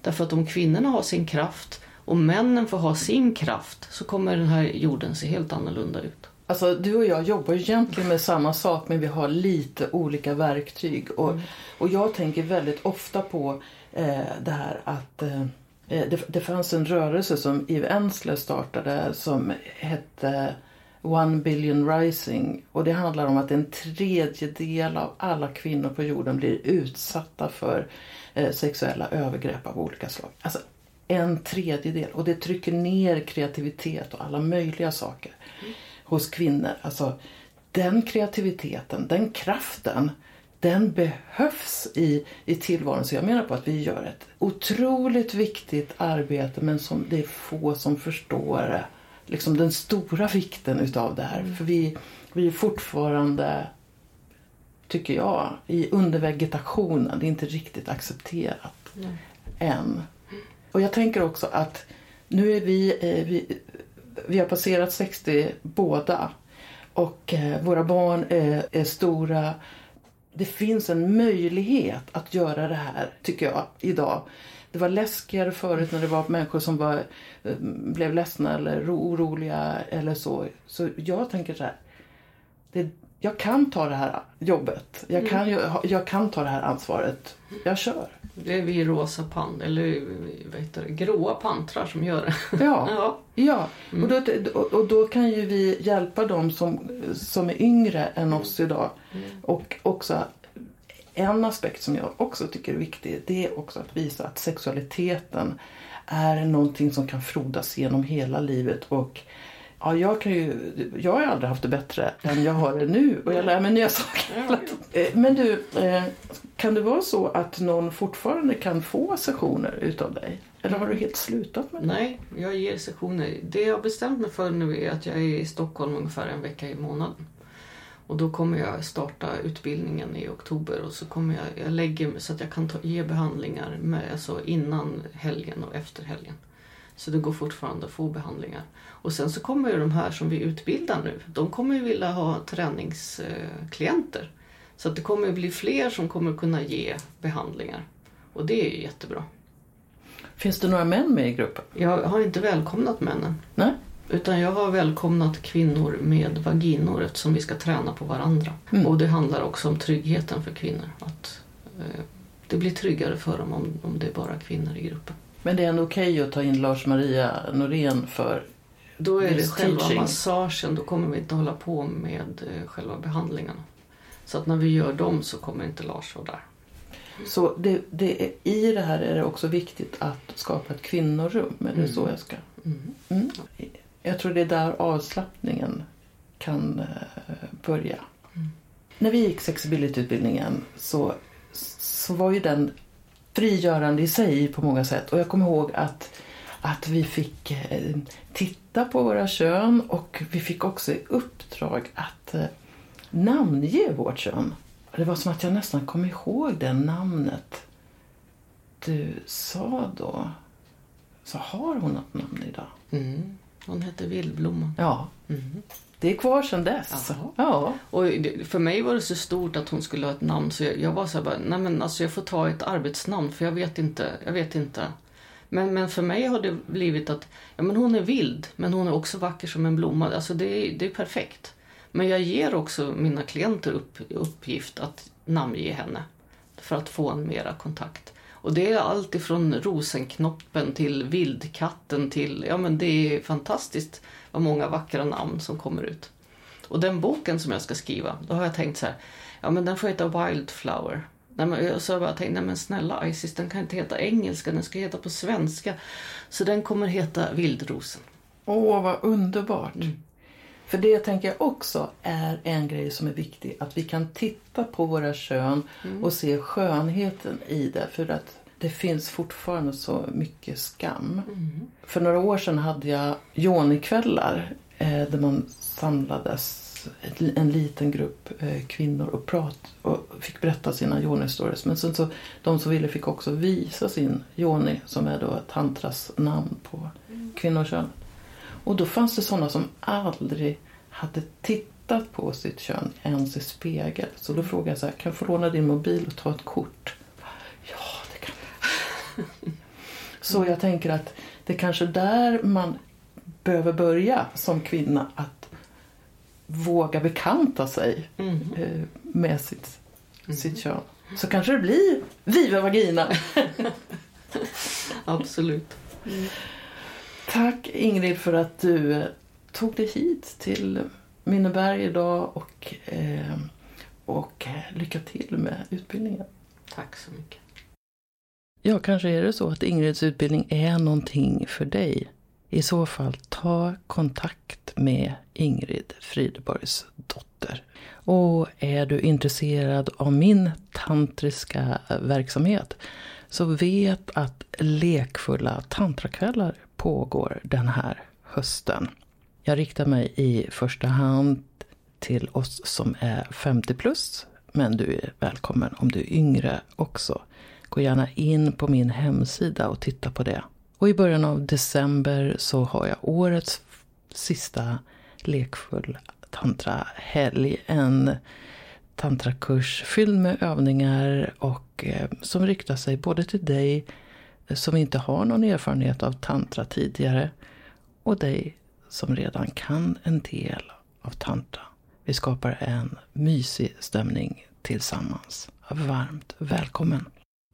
Därför 0.00 0.24
att 0.24 0.32
om 0.32 0.46
kvinnorna 0.46 0.88
har 0.88 1.02
sin 1.02 1.26
kraft 1.26 1.80
och 2.04 2.16
männen 2.16 2.66
får 2.66 2.78
ha 2.78 2.94
sin 2.94 3.34
kraft 3.34 3.88
så 3.90 4.04
kommer 4.04 4.36
den 4.36 4.48
här 4.48 4.62
jorden 4.62 5.14
se 5.14 5.26
helt 5.26 5.52
annorlunda 5.52 6.00
ut. 6.00 6.28
Alltså 6.46 6.74
du 6.74 6.96
och 6.96 7.04
jag 7.04 7.22
jobbar 7.22 7.54
egentligen 7.54 8.08
med 8.08 8.20
samma 8.20 8.52
sak 8.52 8.88
men 8.88 9.00
vi 9.00 9.06
har 9.06 9.28
lite 9.28 9.88
olika 9.92 10.34
verktyg. 10.34 11.10
Och, 11.10 11.30
mm. 11.30 11.42
och 11.78 11.88
jag 11.88 12.14
tänker 12.14 12.42
väldigt 12.42 12.86
ofta 12.86 13.22
på 13.22 13.62
eh, 13.92 14.20
det 14.42 14.50
här 14.50 14.80
att 14.84 15.22
eh, 15.22 15.42
eh 15.88 16.08
det, 16.10 16.24
det 16.26 16.40
fanns 16.40 16.72
en 16.72 16.86
rörelse 16.86 17.36
som 17.36 17.64
Eve 17.68 17.86
Ensler 17.86 18.36
startade 18.36 19.14
som 19.14 19.52
hette 19.76 20.54
One 21.02 21.36
Billion 21.36 21.98
Rising. 21.98 22.62
Och 22.72 22.84
det 22.84 22.92
handlar 22.92 23.26
om 23.26 23.36
att 23.36 23.50
en 23.50 23.70
tredjedel 23.70 24.96
av 24.96 25.10
alla 25.18 25.48
kvinnor 25.48 25.88
på 25.88 26.02
jorden 26.02 26.36
blir 26.36 26.60
utsatta 26.64 27.48
för 27.48 27.86
eh, 28.34 28.50
sexuella 28.50 29.08
övergrepp 29.08 29.66
av 29.66 29.78
olika 29.78 30.08
slag. 30.08 30.30
Alltså 30.42 30.58
en 31.08 31.38
tredjedel. 31.42 32.10
Och 32.12 32.24
det 32.24 32.34
trycker 32.34 32.72
ner 32.72 33.20
kreativitet 33.20 34.14
och 34.14 34.24
alla 34.24 34.40
möjliga 34.40 34.92
saker. 34.92 35.32
Hos 36.04 36.30
kvinnor. 36.30 36.72
Alltså 36.82 37.18
den 37.72 38.02
kreativiteten, 38.02 39.08
den 39.08 39.30
kraften, 39.30 40.10
den 40.60 40.92
behövs 40.92 41.88
i, 41.94 42.24
i 42.44 42.54
tillvaron. 42.54 43.04
Så 43.04 43.14
jag 43.14 43.24
menar 43.24 43.42
på 43.42 43.54
att 43.54 43.68
vi 43.68 43.82
gör 43.82 44.02
ett 44.02 44.26
otroligt 44.38 45.34
viktigt 45.34 45.94
arbete 45.96 46.60
men 46.60 46.78
som 46.78 47.06
det 47.10 47.18
är 47.18 47.26
få 47.26 47.74
som 47.74 47.96
förstår 47.96 48.86
liksom 49.26 49.56
den 49.56 49.72
stora 49.72 50.26
vikten 50.26 50.80
utav 50.80 51.14
det 51.14 51.22
här. 51.22 51.40
Mm. 51.40 51.56
För 51.56 51.64
vi, 51.64 51.96
vi 52.32 52.46
är 52.46 52.50
fortfarande, 52.50 53.66
tycker 54.88 55.14
jag, 55.14 55.52
i 55.66 55.90
undervegetationen. 55.90 57.18
Det 57.18 57.26
är 57.26 57.28
inte 57.28 57.46
riktigt 57.46 57.88
accepterat 57.88 58.96
mm. 58.96 59.12
än. 59.58 60.02
Och 60.72 60.80
jag 60.80 60.92
tänker 60.92 61.22
också 61.22 61.46
att 61.52 61.86
nu 62.28 62.52
är 62.52 62.60
vi, 62.60 62.90
eh, 63.00 63.26
vi 63.26 63.58
vi 64.28 64.38
har 64.38 64.46
passerat 64.46 64.92
60 64.92 65.54
båda. 65.62 66.30
Och 66.92 67.34
eh, 67.34 67.62
våra 67.62 67.84
barn 67.84 68.24
är, 68.28 68.66
är, 68.72 68.84
stora. 68.84 69.54
Det 70.32 70.44
finns 70.44 70.90
en 70.90 71.16
möjlighet 71.16 72.02
att 72.12 72.34
göra 72.34 72.68
det 72.68 72.74
här, 72.74 73.10
tycker 73.22 73.46
jag, 73.46 73.66
idag. 73.80 74.22
Det 74.72 74.78
var 74.78 74.88
läskigare 74.88 75.52
förut 75.52 75.92
när 75.92 76.00
det 76.00 76.06
var 76.06 76.24
människor 76.28 76.60
som 76.60 76.76
var, 76.76 77.02
eh, 77.42 77.56
blev 77.60 78.14
ledsna 78.14 78.54
eller 78.54 78.90
oroliga 78.90 79.76
eller 79.88 80.14
så. 80.14 80.46
Så 80.66 80.88
jag 80.96 81.30
tänker 81.30 81.54
så 81.54 81.64
här. 81.64 81.76
Det, 82.72 82.88
jag 83.24 83.38
kan 83.38 83.70
ta 83.70 83.88
det 83.88 83.94
här 83.94 84.20
jobbet. 84.38 85.04
Jag 85.08 85.28
kan, 85.28 85.50
jag, 85.50 85.80
jag 85.84 86.06
kan 86.06 86.30
ta 86.30 86.42
det 86.42 86.48
här 86.48 86.62
ansvaret. 86.62 87.36
Jag 87.64 87.78
kör. 87.78 88.08
Det 88.34 88.58
är 88.58 88.62
vi 88.62 88.84
rosa 88.84 89.22
pan, 89.22 89.60
eller 89.60 90.02
vad 90.52 90.60
heter 90.60 90.82
det, 90.82 90.90
gråa 90.90 91.34
pantrar 91.34 91.86
som 91.86 92.04
gör 92.04 92.26
det. 92.26 92.64
Ja, 92.64 92.88
ja. 92.96 93.18
ja. 93.34 93.68
Och, 94.02 94.08
då, 94.08 94.60
och 94.60 94.88
då 94.88 95.06
kan 95.06 95.30
ju 95.30 95.46
vi 95.46 95.82
hjälpa 95.82 96.26
dem 96.26 96.50
som, 96.50 96.88
som 97.14 97.50
är 97.50 97.62
yngre 97.62 98.04
än 98.04 98.32
oss 98.32 98.60
idag. 98.60 98.90
Och 99.42 99.76
också 99.82 100.24
en 101.14 101.44
aspekt 101.44 101.82
som 101.82 101.96
jag 101.96 102.10
också 102.16 102.46
tycker 102.46 102.74
är 102.74 102.78
viktig 102.78 103.22
det 103.26 103.46
är 103.46 103.58
också 103.58 103.80
att 103.80 103.96
visa 103.96 104.26
att 104.26 104.38
sexualiteten 104.38 105.58
är 106.06 106.44
någonting 106.44 106.92
som 106.92 107.06
kan 107.06 107.22
frodas 107.22 107.78
genom 107.78 108.02
hela 108.02 108.40
livet. 108.40 108.84
Och 108.88 109.20
ja, 109.84 109.96
jag, 109.96 110.20
kan 110.20 110.32
ju, 110.32 110.52
jag 110.98 111.12
har 111.12 111.22
aldrig 111.22 111.48
haft 111.48 111.62
det 111.62 111.68
bättre 111.68 112.14
än 112.22 112.44
jag 112.44 112.52
har 112.52 112.78
det 112.78 112.86
nu 112.86 113.22
och 113.24 113.34
jag 113.34 113.44
lär 113.44 113.60
mig 113.60 113.72
nya 113.72 113.88
saker 113.88 114.58
eh, 114.92 115.06
Men 115.14 115.34
du, 115.34 115.64
eh, 115.80 116.02
kan 116.56 116.74
det 116.74 116.80
vara 116.80 117.02
så 117.02 117.26
att 117.26 117.60
någon 117.60 117.92
fortfarande 117.92 118.54
kan 118.54 118.82
få 118.82 119.16
sessioner 119.16 119.78
utav 119.80 120.14
dig? 120.14 120.40
Eller 120.62 120.78
har 120.78 120.86
du 120.86 120.94
helt 120.94 121.16
slutat 121.16 121.72
med 121.72 121.82
det? 121.82 121.86
Nej, 121.86 122.20
jag 122.36 122.56
ger 122.56 122.78
sessioner. 122.78 123.36
Det 123.42 123.60
jag 123.60 123.74
har 123.74 123.82
bestämt 123.82 124.20
mig 124.20 124.30
för 124.30 124.50
nu 124.50 124.84
är 124.84 124.90
att 124.90 125.06
jag 125.06 125.16
är 125.16 125.20
i 125.20 125.44
Stockholm 125.44 125.96
ungefär 125.96 126.26
en 126.26 126.42
vecka 126.42 126.68
i 126.68 126.74
månaden. 126.74 127.26
Och 128.06 128.16
då 128.16 128.30
kommer 128.30 128.58
jag 128.58 128.84
starta 128.84 129.28
utbildningen 129.44 130.16
i 130.16 130.28
oktober 130.28 130.80
och 130.80 130.92
så 130.92 131.06
kommer 131.06 131.34
jag, 131.34 131.66
jag 131.66 131.72
lägger 131.72 132.18
så 132.18 132.32
att 132.32 132.40
jag 132.40 132.52
kan 132.52 132.68
ta, 132.68 132.78
ge 132.82 133.02
behandlingar 133.02 133.78
med, 133.82 134.12
alltså 134.12 134.44
innan 134.44 135.02
helgen 135.12 135.64
och 135.64 135.74
efter 135.74 136.02
helgen. 136.02 136.34
Så 136.96 137.10
det 137.10 137.18
går 137.18 137.32
fortfarande 137.32 137.86
att 137.86 137.92
få 137.92 138.08
behandlingar. 138.08 138.62
Och 138.86 139.12
sen 139.12 139.30
så 139.30 139.40
kommer 139.40 139.70
ju 139.70 139.78
de 139.78 139.90
här 139.90 140.10
som 140.10 140.28
vi 140.28 140.40
utbildar 140.40 141.02
nu, 141.04 141.20
de 141.26 141.50
kommer 141.50 141.74
ju 141.74 141.80
vilja 141.84 142.12
ha 142.12 142.40
träningsklienter. 142.46 144.30
Så 144.76 144.88
att 144.88 144.96
det 144.96 145.02
kommer 145.02 145.26
ju 145.26 145.32
bli 145.32 145.50
fler 145.50 145.90
som 145.90 146.08
kommer 146.08 146.36
kunna 146.36 146.62
ge 146.62 146.96
behandlingar. 147.20 147.84
Och 148.32 148.46
det 148.46 148.66
är 148.66 148.70
ju 148.70 148.82
jättebra. 148.82 149.24
Finns 150.36 150.60
det 150.60 150.68
några 150.68 150.84
män 150.84 151.14
med 151.14 151.28
i 151.28 151.32
gruppen? 151.34 151.64
Jag 151.74 152.02
har 152.02 152.20
inte 152.20 152.40
välkomnat 152.40 153.00
männen. 153.00 153.34
Nej? 153.54 153.72
Utan 154.08 154.40
jag 154.40 154.52
har 154.52 154.70
välkomnat 154.70 155.42
kvinnor 155.42 155.98
med 156.02 156.38
vaginor 156.38 157.02
eftersom 157.02 157.34
vi 157.34 157.40
ska 157.40 157.54
träna 157.54 157.92
på 157.92 158.04
varandra. 158.04 158.52
Mm. 158.72 158.86
Och 158.86 158.98
det 158.98 159.06
handlar 159.06 159.42
också 159.42 159.68
om 159.68 159.78
tryggheten 159.78 160.42
för 160.42 160.50
kvinnor. 160.50 160.90
Att 160.98 161.40
eh, 161.78 162.00
Det 162.46 162.56
blir 162.56 162.70
tryggare 162.70 163.16
för 163.16 163.38
dem 163.38 163.52
om, 163.52 163.66
om 163.82 163.98
det 163.98 164.06
är 164.06 164.12
bara 164.12 164.38
kvinnor 164.38 164.76
i 164.76 164.82
gruppen. 164.82 165.16
Men 165.44 165.56
det 165.56 165.64
är 165.64 165.68
ändå 165.68 165.82
okej 165.82 166.20
att 166.22 166.32
ta 166.32 166.42
in 166.42 166.60
Lars-Maria 166.62 167.40
Norén 167.52 168.06
för 168.06 168.42
Då 168.98 169.18
är 169.18 169.34
det 169.34 169.46
själva 169.46 169.78
teaching. 169.80 170.00
massagen, 170.00 170.74
då 170.74 170.84
kommer 170.84 171.08
vi 171.08 171.18
inte 171.18 171.34
hålla 171.34 171.52
på 171.52 171.82
med 171.86 172.42
eh, 172.54 172.66
själva 172.66 172.98
behandlingarna. 172.98 173.62
Så 174.24 174.38
att 174.38 174.46
när 174.46 174.56
vi 174.56 174.68
gör 174.68 174.92
dem 174.92 175.22
så 175.22 175.38
kommer 175.38 175.64
inte 175.64 175.82
Lars 175.82 176.16
vara 176.16 176.24
där. 176.24 176.40
Så 177.26 177.54
det, 177.58 177.80
det 177.90 178.24
är, 178.24 178.32
i 178.50 178.72
det 178.72 178.80
här 178.80 178.98
är 178.98 179.14
det 179.14 179.24
också 179.24 179.46
viktigt 179.46 179.96
att 179.98 180.32
skapa 180.34 180.74
ett 180.74 180.82
kvinnorum. 180.82 181.54
Är 181.60 181.64
det 181.64 181.72
Mm. 181.72 181.88
så 181.88 182.08
jag 182.10 182.18
ska? 182.18 182.36
Mm. 182.64 182.80
Mm. 183.08 183.30
Jag 184.02 184.18
tror 184.18 184.34
det 184.34 184.40
är 184.40 184.44
där 184.46 184.74
avslappningen 184.78 185.82
kan 186.38 186.80
eh, 186.80 187.32
börja. 187.66 187.96
Mm. 188.34 188.48
När 188.98 189.10
vi 189.10 189.18
gick 189.18 189.40
sexability-utbildningen 189.40 190.60
så, 190.76 191.14
så 191.52 192.14
var 192.14 192.30
ju 192.32 192.40
den 192.40 192.70
frigörande 193.34 194.02
i 194.02 194.08
sig 194.08 194.48
på 194.48 194.62
många 194.62 194.84
sätt. 194.84 195.12
Och 195.12 195.18
jag 195.18 195.28
kommer 195.28 195.46
ihåg 195.46 195.70
att, 195.74 196.10
att 196.60 196.88
vi 196.88 197.04
fick 197.04 197.50
eh, 197.50 197.96
titta 198.32 198.84
på 198.84 199.02
våra 199.02 199.26
kön 199.28 199.80
och 199.88 200.22
vi 200.30 200.40
fick 200.40 200.64
också 200.64 200.92
i 200.92 201.02
uppdrag 201.08 201.90
att 201.94 202.34
eh, 202.34 202.44
namnge 203.10 203.92
vårt 203.96 204.18
kön. 204.18 204.54
Det 204.96 205.04
var 205.04 205.14
som 205.14 205.32
att 205.32 205.42
jag 205.42 205.52
nästan 205.52 205.86
kom 205.86 206.04
ihåg 206.04 206.54
det 206.58 206.72
namnet 206.72 207.66
du 208.84 209.08
sa 209.26 209.90
då. 209.96 210.30
Så 211.24 211.38
har 211.38 211.74
hon 211.76 211.92
något 211.92 212.14
namn 212.14 212.44
idag? 212.48 212.66
Mm. 212.90 213.38
Hon 213.66 213.82
heter 213.82 214.06
Vildblomma. 214.06 214.72
Ja, 214.78 215.08
Mm. 215.28 215.62
Det 216.04 216.10
är 216.12 216.16
kvar 216.16 216.42
sedan 216.42 216.64
dess. 216.64 216.90
Ja. 217.36 217.72
Och 217.90 218.04
för 218.44 218.58
mig 218.58 218.82
var 218.82 218.94
det 218.94 219.00
så 219.00 219.14
stort 219.14 219.56
att 219.56 219.68
hon 219.68 219.82
skulle 219.82 220.06
ha 220.06 220.12
ett 220.12 220.20
namn 220.20 220.50
så 220.50 220.64
jag, 220.64 220.78
jag 220.78 220.92
var 220.92 221.06
så 221.06 221.18
här 221.18 221.24
bara, 221.24 221.38
nej 221.38 221.58
men 221.58 221.82
alltså 221.82 222.02
jag 222.02 222.12
får 222.12 222.22
ta 222.22 222.48
ett 222.48 222.62
arbetsnamn 222.62 223.32
för 223.32 223.44
jag 223.44 223.52
vet 223.52 223.78
inte, 223.78 224.12
jag 224.24 224.32
vet 224.32 224.54
inte. 224.54 224.86
Men, 225.48 225.74
men 225.74 225.88
för 225.88 226.02
mig 226.02 226.26
har 226.26 226.40
det 226.40 226.56
blivit 226.66 227.10
att, 227.10 227.28
ja 227.56 227.62
men 227.62 227.76
hon 227.76 227.94
är 227.94 228.00
vild 228.00 228.46
men 228.56 228.72
hon 228.72 228.86
är 228.88 228.94
också 228.94 229.18
vacker 229.18 229.48
som 229.48 229.66
en 229.66 229.76
blomma. 229.76 230.14
Alltså 230.14 230.34
det, 230.34 230.44
är- 230.66 230.78
det 230.78 230.86
är 230.86 230.90
perfekt. 230.90 231.54
Men 231.90 232.08
jag 232.08 232.20
ger 232.20 232.54
också 232.54 232.94
mina 232.96 233.22
klienter 233.22 233.70
upp, 233.72 233.98
uppgift 234.08 234.80
att 234.80 235.10
namnge 235.24 235.72
henne. 235.72 236.02
För 236.56 236.76
att 236.76 236.88
få 236.88 237.10
en 237.10 237.26
mera 237.26 237.54
kontakt. 237.54 238.12
Och 238.30 238.54
det 238.54 238.72
är 238.72 238.78
allt 238.78 239.14
ifrån 239.14 239.54
rosenknoppen 239.54 240.72
till 240.72 241.04
vildkatten 241.04 242.10
till, 242.10 242.44
ja 242.48 242.56
men 242.56 242.78
det 242.78 243.16
är 243.16 243.20
fantastiskt 243.20 244.02
vad 244.34 244.42
många 244.42 244.68
vackra 244.68 245.04
namn 245.04 245.40
som 245.40 245.58
kommer 245.58 245.82
ut. 245.82 246.10
Och 246.68 246.80
den 246.80 247.00
boken 247.00 247.40
som 247.40 247.52
jag 247.52 247.62
ska 247.62 247.74
skriva, 247.74 248.18
då 248.28 248.34
har 248.34 248.44
jag 248.44 248.54
tänkt 248.54 248.76
så 248.76 248.86
här, 248.86 248.94
ja 249.40 249.50
men 249.50 249.64
den 249.64 249.76
får 249.76 249.88
heta 249.88 250.08
Wildflower. 250.28 251.08
Nej, 251.34 251.46
men, 251.46 251.80
så 251.80 251.92
har 251.92 252.00
jag 252.00 252.08
bara 252.08 252.16
tänkt, 252.16 252.34
nej 252.34 252.42
men 252.42 252.56
snälla 252.56 253.08
Isis, 253.08 253.34
den 253.34 253.50
kan 253.50 253.60
inte 253.60 253.76
heta 253.76 254.00
engelska, 254.00 254.52
den 254.52 254.62
ska 254.62 254.78
heta 254.78 254.98
på 254.98 255.10
svenska. 255.10 255.74
Så 256.28 256.44
den 256.44 256.62
kommer 256.62 256.86
heta 256.86 257.32
Vildrosen. 257.32 258.02
Åh, 258.44 258.82
vad 258.82 258.96
underbart. 259.02 259.74
Mm. 259.74 260.02
För 260.66 260.78
det 260.78 260.98
tänker 260.98 261.28
jag 261.28 261.42
också 261.42 261.90
är 262.02 262.40
en 262.44 262.68
grej 262.68 262.90
som 262.90 263.06
är 263.06 263.12
viktig. 263.12 263.56
Att 263.60 263.76
vi 263.76 263.82
kan 263.82 264.08
titta 264.08 264.64
på 264.64 264.86
våra 264.86 265.14
kön 265.14 265.62
Mm. 265.84 266.04
och 266.04 266.12
se 266.12 266.38
skönheten 266.38 267.38
i 267.48 267.68
det. 267.68 267.88
För 267.92 268.10
att 268.10 268.38
det 268.58 268.68
finns 268.68 269.08
fortfarande 269.08 269.72
så 269.72 270.04
mycket 270.12 270.58
skam. 270.58 271.22
Mm. 271.26 271.60
För 271.82 272.00
några 272.00 272.18
år 272.18 272.38
sedan 272.38 272.58
hade 272.58 272.88
jag 272.88 273.14
yonikvällar 273.34 274.54
eh, 274.78 275.02
där 275.02 275.20
man 275.20 275.44
samlades 275.48 276.60
en 277.18 277.50
liten 277.50 277.90
grupp 277.90 278.28
eh, 278.38 278.66
kvinnor 278.66 279.06
och, 279.06 279.26
prat, 279.26 279.58
och 279.82 280.06
fick 280.20 280.40
berätta 280.40 280.72
sina 280.72 281.00
yoni-stories. 281.00 281.68
Men 281.68 281.76
sen 281.76 281.94
så, 281.94 282.08
de 282.42 282.58
som 282.58 282.72
ville 282.72 282.88
fick 282.88 283.08
också 283.08 283.30
visa 283.30 283.88
sin 283.88 284.24
yoni 284.36 284.80
som 284.86 285.06
är 285.06 285.20
då 285.20 285.40
tantras 285.48 286.12
namn 286.16 286.56
på 286.70 286.88
kvinnokönet. 287.36 287.90
Och 288.64 288.76
då 288.76 288.86
fanns 288.86 289.16
det 289.16 289.22
sådana 289.22 289.48
som 289.48 289.64
aldrig 289.80 290.58
hade 290.88 291.22
tittat 291.40 292.12
på 292.12 292.32
sitt 292.32 292.60
kön 292.60 292.92
ens 293.02 293.36
i 293.36 293.40
spegel. 293.40 294.08
Så 294.16 294.32
då 294.32 294.42
frågade 294.42 294.70
jag 294.70 294.78
så 294.78 294.86
här, 294.86 294.92
kan 294.92 295.10
jag 295.10 295.16
få 295.18 295.26
låna 295.26 295.50
din 295.50 295.66
mobil 295.66 296.04
och 296.06 296.16
ta 296.16 296.30
ett 296.30 296.44
kort? 296.44 296.96
Ja. 297.62 297.93
Så 300.24 300.44
jag 300.48 300.60
tänker 300.60 300.90
att 300.90 301.14
det 301.44 301.52
är 301.52 301.58
kanske 301.58 301.86
där 301.86 302.42
man 302.42 302.78
behöver 303.44 303.72
börja 303.72 304.26
som 304.34 304.60
kvinna. 304.60 305.06
Att 305.14 305.48
våga 306.46 307.00
bekanta 307.00 307.66
sig 307.66 308.08
Mm. 308.16 308.40
eh, 308.56 308.82
med 309.02 309.40
sitt, 309.40 309.78
sitt 310.38 310.58
kön. 310.58 310.80
Så 311.16 311.26
kanske 311.26 311.52
det 311.52 311.58
blir 311.58 312.00
Viva 312.24 312.60
Vagina. 312.60 313.08
Absolut. 315.04 315.74
Tack 317.32 317.68
Ingrid 317.68 318.18
för 318.18 318.32
att 318.32 318.58
du 318.60 318.92
eh, 318.92 319.04
tog 319.52 319.74
dig 319.74 319.86
hit 319.86 320.34
till 320.38 320.80
Minneberg 321.24 321.82
idag 321.82 322.36
och, 322.36 322.74
eh, 322.84 323.36
och 324.04 324.46
lycka 324.74 325.00
till 325.00 325.36
med 325.38 325.56
utbildningen. 325.70 326.24
Tack 326.74 326.96
så 326.96 327.10
mycket. 327.10 327.38
Ja, 328.66 328.78
kanske 328.78 329.08
är 329.08 329.22
det 329.22 329.32
så 329.32 329.48
att 329.48 329.62
Ingrids 329.62 330.02
utbildning 330.02 330.46
är 330.48 330.78
någonting 330.78 331.46
för 331.48 331.64
dig. 331.64 332.12
I 332.50 332.62
så 332.62 332.86
fall, 332.86 333.16
ta 333.28 333.74
kontakt 333.86 334.72
med 334.76 335.12
Ingrid 335.32 335.92
Frideborgs 336.00 336.86
dotter. 336.96 337.62
Och 337.90 338.48
är 338.58 338.86
du 338.86 339.00
intresserad 339.00 339.90
av 339.96 340.12
min 340.12 340.50
tantriska 340.72 341.78
verksamhet 342.00 342.76
så 343.28 343.44
vet 343.44 344.10
att 344.14 344.44
lekfulla 344.58 345.62
tantrakvällar 345.68 346.54
pågår 346.76 347.40
den 347.42 347.68
här 347.68 348.02
hösten. 348.22 348.88
Jag 349.42 349.58
riktar 349.58 349.86
mig 349.86 350.12
i 350.16 350.46
första 350.50 350.86
hand 350.86 351.44
till 351.98 352.28
oss 352.32 352.60
som 352.64 352.96
är 353.00 353.24
50 353.30 353.74
plus, 353.74 354.26
men 354.52 354.76
du 354.76 354.94
är 354.94 355.12
välkommen 355.20 355.74
om 355.78 355.90
du 355.90 356.00
är 356.00 356.12
yngre 356.12 356.60
också. 356.76 357.22
Gå 357.74 357.80
gärna 357.80 358.08
in 358.14 358.52
på 358.52 358.68
min 358.68 358.90
hemsida 358.90 359.68
och 359.68 359.80
titta 359.80 360.10
på 360.10 360.22
det. 360.22 360.42
Och 360.78 360.88
i 360.88 360.94
början 360.94 361.24
av 361.24 361.46
december 361.46 362.36
så 362.38 362.64
har 362.64 362.86
jag 362.86 362.96
årets 363.00 363.62
sista 364.10 364.78
lekfull 365.18 365.98
tantrahelg. 366.30 367.56
En 367.66 368.16
tantrakurs 368.94 369.82
fylld 369.82 370.20
med 370.20 370.42
övningar 370.42 371.34
och 371.38 371.84
eh, 371.84 372.08
som 372.22 372.46
riktar 372.46 372.76
sig 372.76 372.96
både 372.96 373.24
till 373.24 373.44
dig 373.44 373.84
eh, 374.48 374.54
som 374.56 374.76
inte 374.76 374.98
har 374.98 375.24
någon 375.24 375.44
erfarenhet 375.44 376.02
av 376.02 376.12
tantra 376.12 376.64
tidigare 376.64 377.30
och 378.02 378.18
dig 378.18 378.56
som 378.88 379.16
redan 379.16 379.50
kan 379.50 379.98
en 380.02 380.20
del 380.20 380.62
av 381.02 381.10
tantra. 381.10 381.62
Vi 382.04 382.14
skapar 382.14 382.56
en 382.60 382.98
mysig 383.12 383.76
stämning 383.80 384.46
tillsammans. 384.62 385.48
Varmt 385.68 386.34
välkommen! 386.38 387.04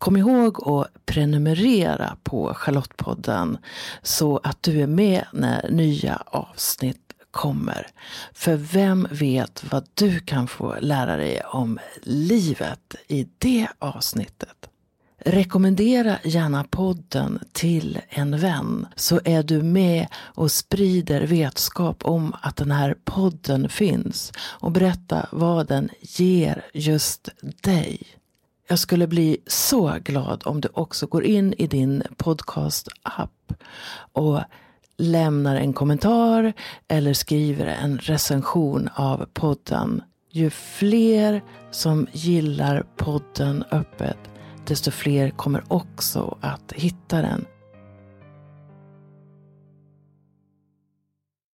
Kom 0.01 0.17
ihåg 0.17 0.69
att 0.69 1.07
prenumerera 1.07 2.17
på 2.23 2.55
Charlottepodden 2.55 3.59
så 4.03 4.41
att 4.43 4.63
du 4.63 4.83
är 4.83 4.87
med 4.87 5.25
när 5.33 5.71
nya 5.71 6.23
avsnitt 6.27 7.13
kommer. 7.31 7.87
För 8.33 8.57
vem 8.57 9.09
vet 9.11 9.65
vad 9.73 9.89
du 9.95 10.21
kan 10.21 10.49
få 10.49 10.77
lära 10.81 11.17
dig 11.17 11.41
om 11.41 11.79
livet 12.03 12.95
i 13.09 13.29
det 13.39 13.69
avsnittet. 13.79 14.69
Rekommendera 15.19 16.19
gärna 16.25 16.65
podden 16.65 17.41
till 17.53 17.99
en 18.09 18.39
vän 18.39 18.87
så 18.97 19.21
är 19.25 19.43
du 19.43 19.63
med 19.63 20.07
och 20.17 20.53
sprider 20.53 21.27
vetskap 21.27 22.05
om 22.05 22.37
att 22.43 22.57
den 22.57 22.71
här 22.71 22.97
podden 23.05 23.69
finns 23.69 24.33
och 24.39 24.73
berätta 24.73 25.27
vad 25.33 25.69
den 25.69 25.89
ger 26.01 26.67
just 26.73 27.29
dig. 27.63 28.20
Jag 28.71 28.79
skulle 28.79 29.07
bli 29.07 29.37
så 29.47 29.99
glad 30.05 30.43
om 30.45 30.61
du 30.61 30.69
också 30.73 31.07
går 31.07 31.25
in 31.25 31.55
i 31.59 31.67
din 31.67 32.03
podcast-app 32.17 33.53
och 34.13 34.41
lämnar 34.99 35.57
en 35.57 35.73
kommentar 35.73 36.53
eller 36.89 37.13
skriver 37.15 37.67
en 37.67 37.99
recension 37.99 38.89
av 38.95 39.27
podden. 39.33 40.03
Ju 40.31 40.51
fler 40.51 41.43
som 41.71 42.07
gillar 42.13 42.87
podden 42.97 43.65
öppet, 43.71 44.19
desto 44.67 44.91
fler 44.91 45.31
kommer 45.31 45.65
också 45.69 46.39
att 46.41 46.73
hitta 46.73 47.23
den. 47.23 47.45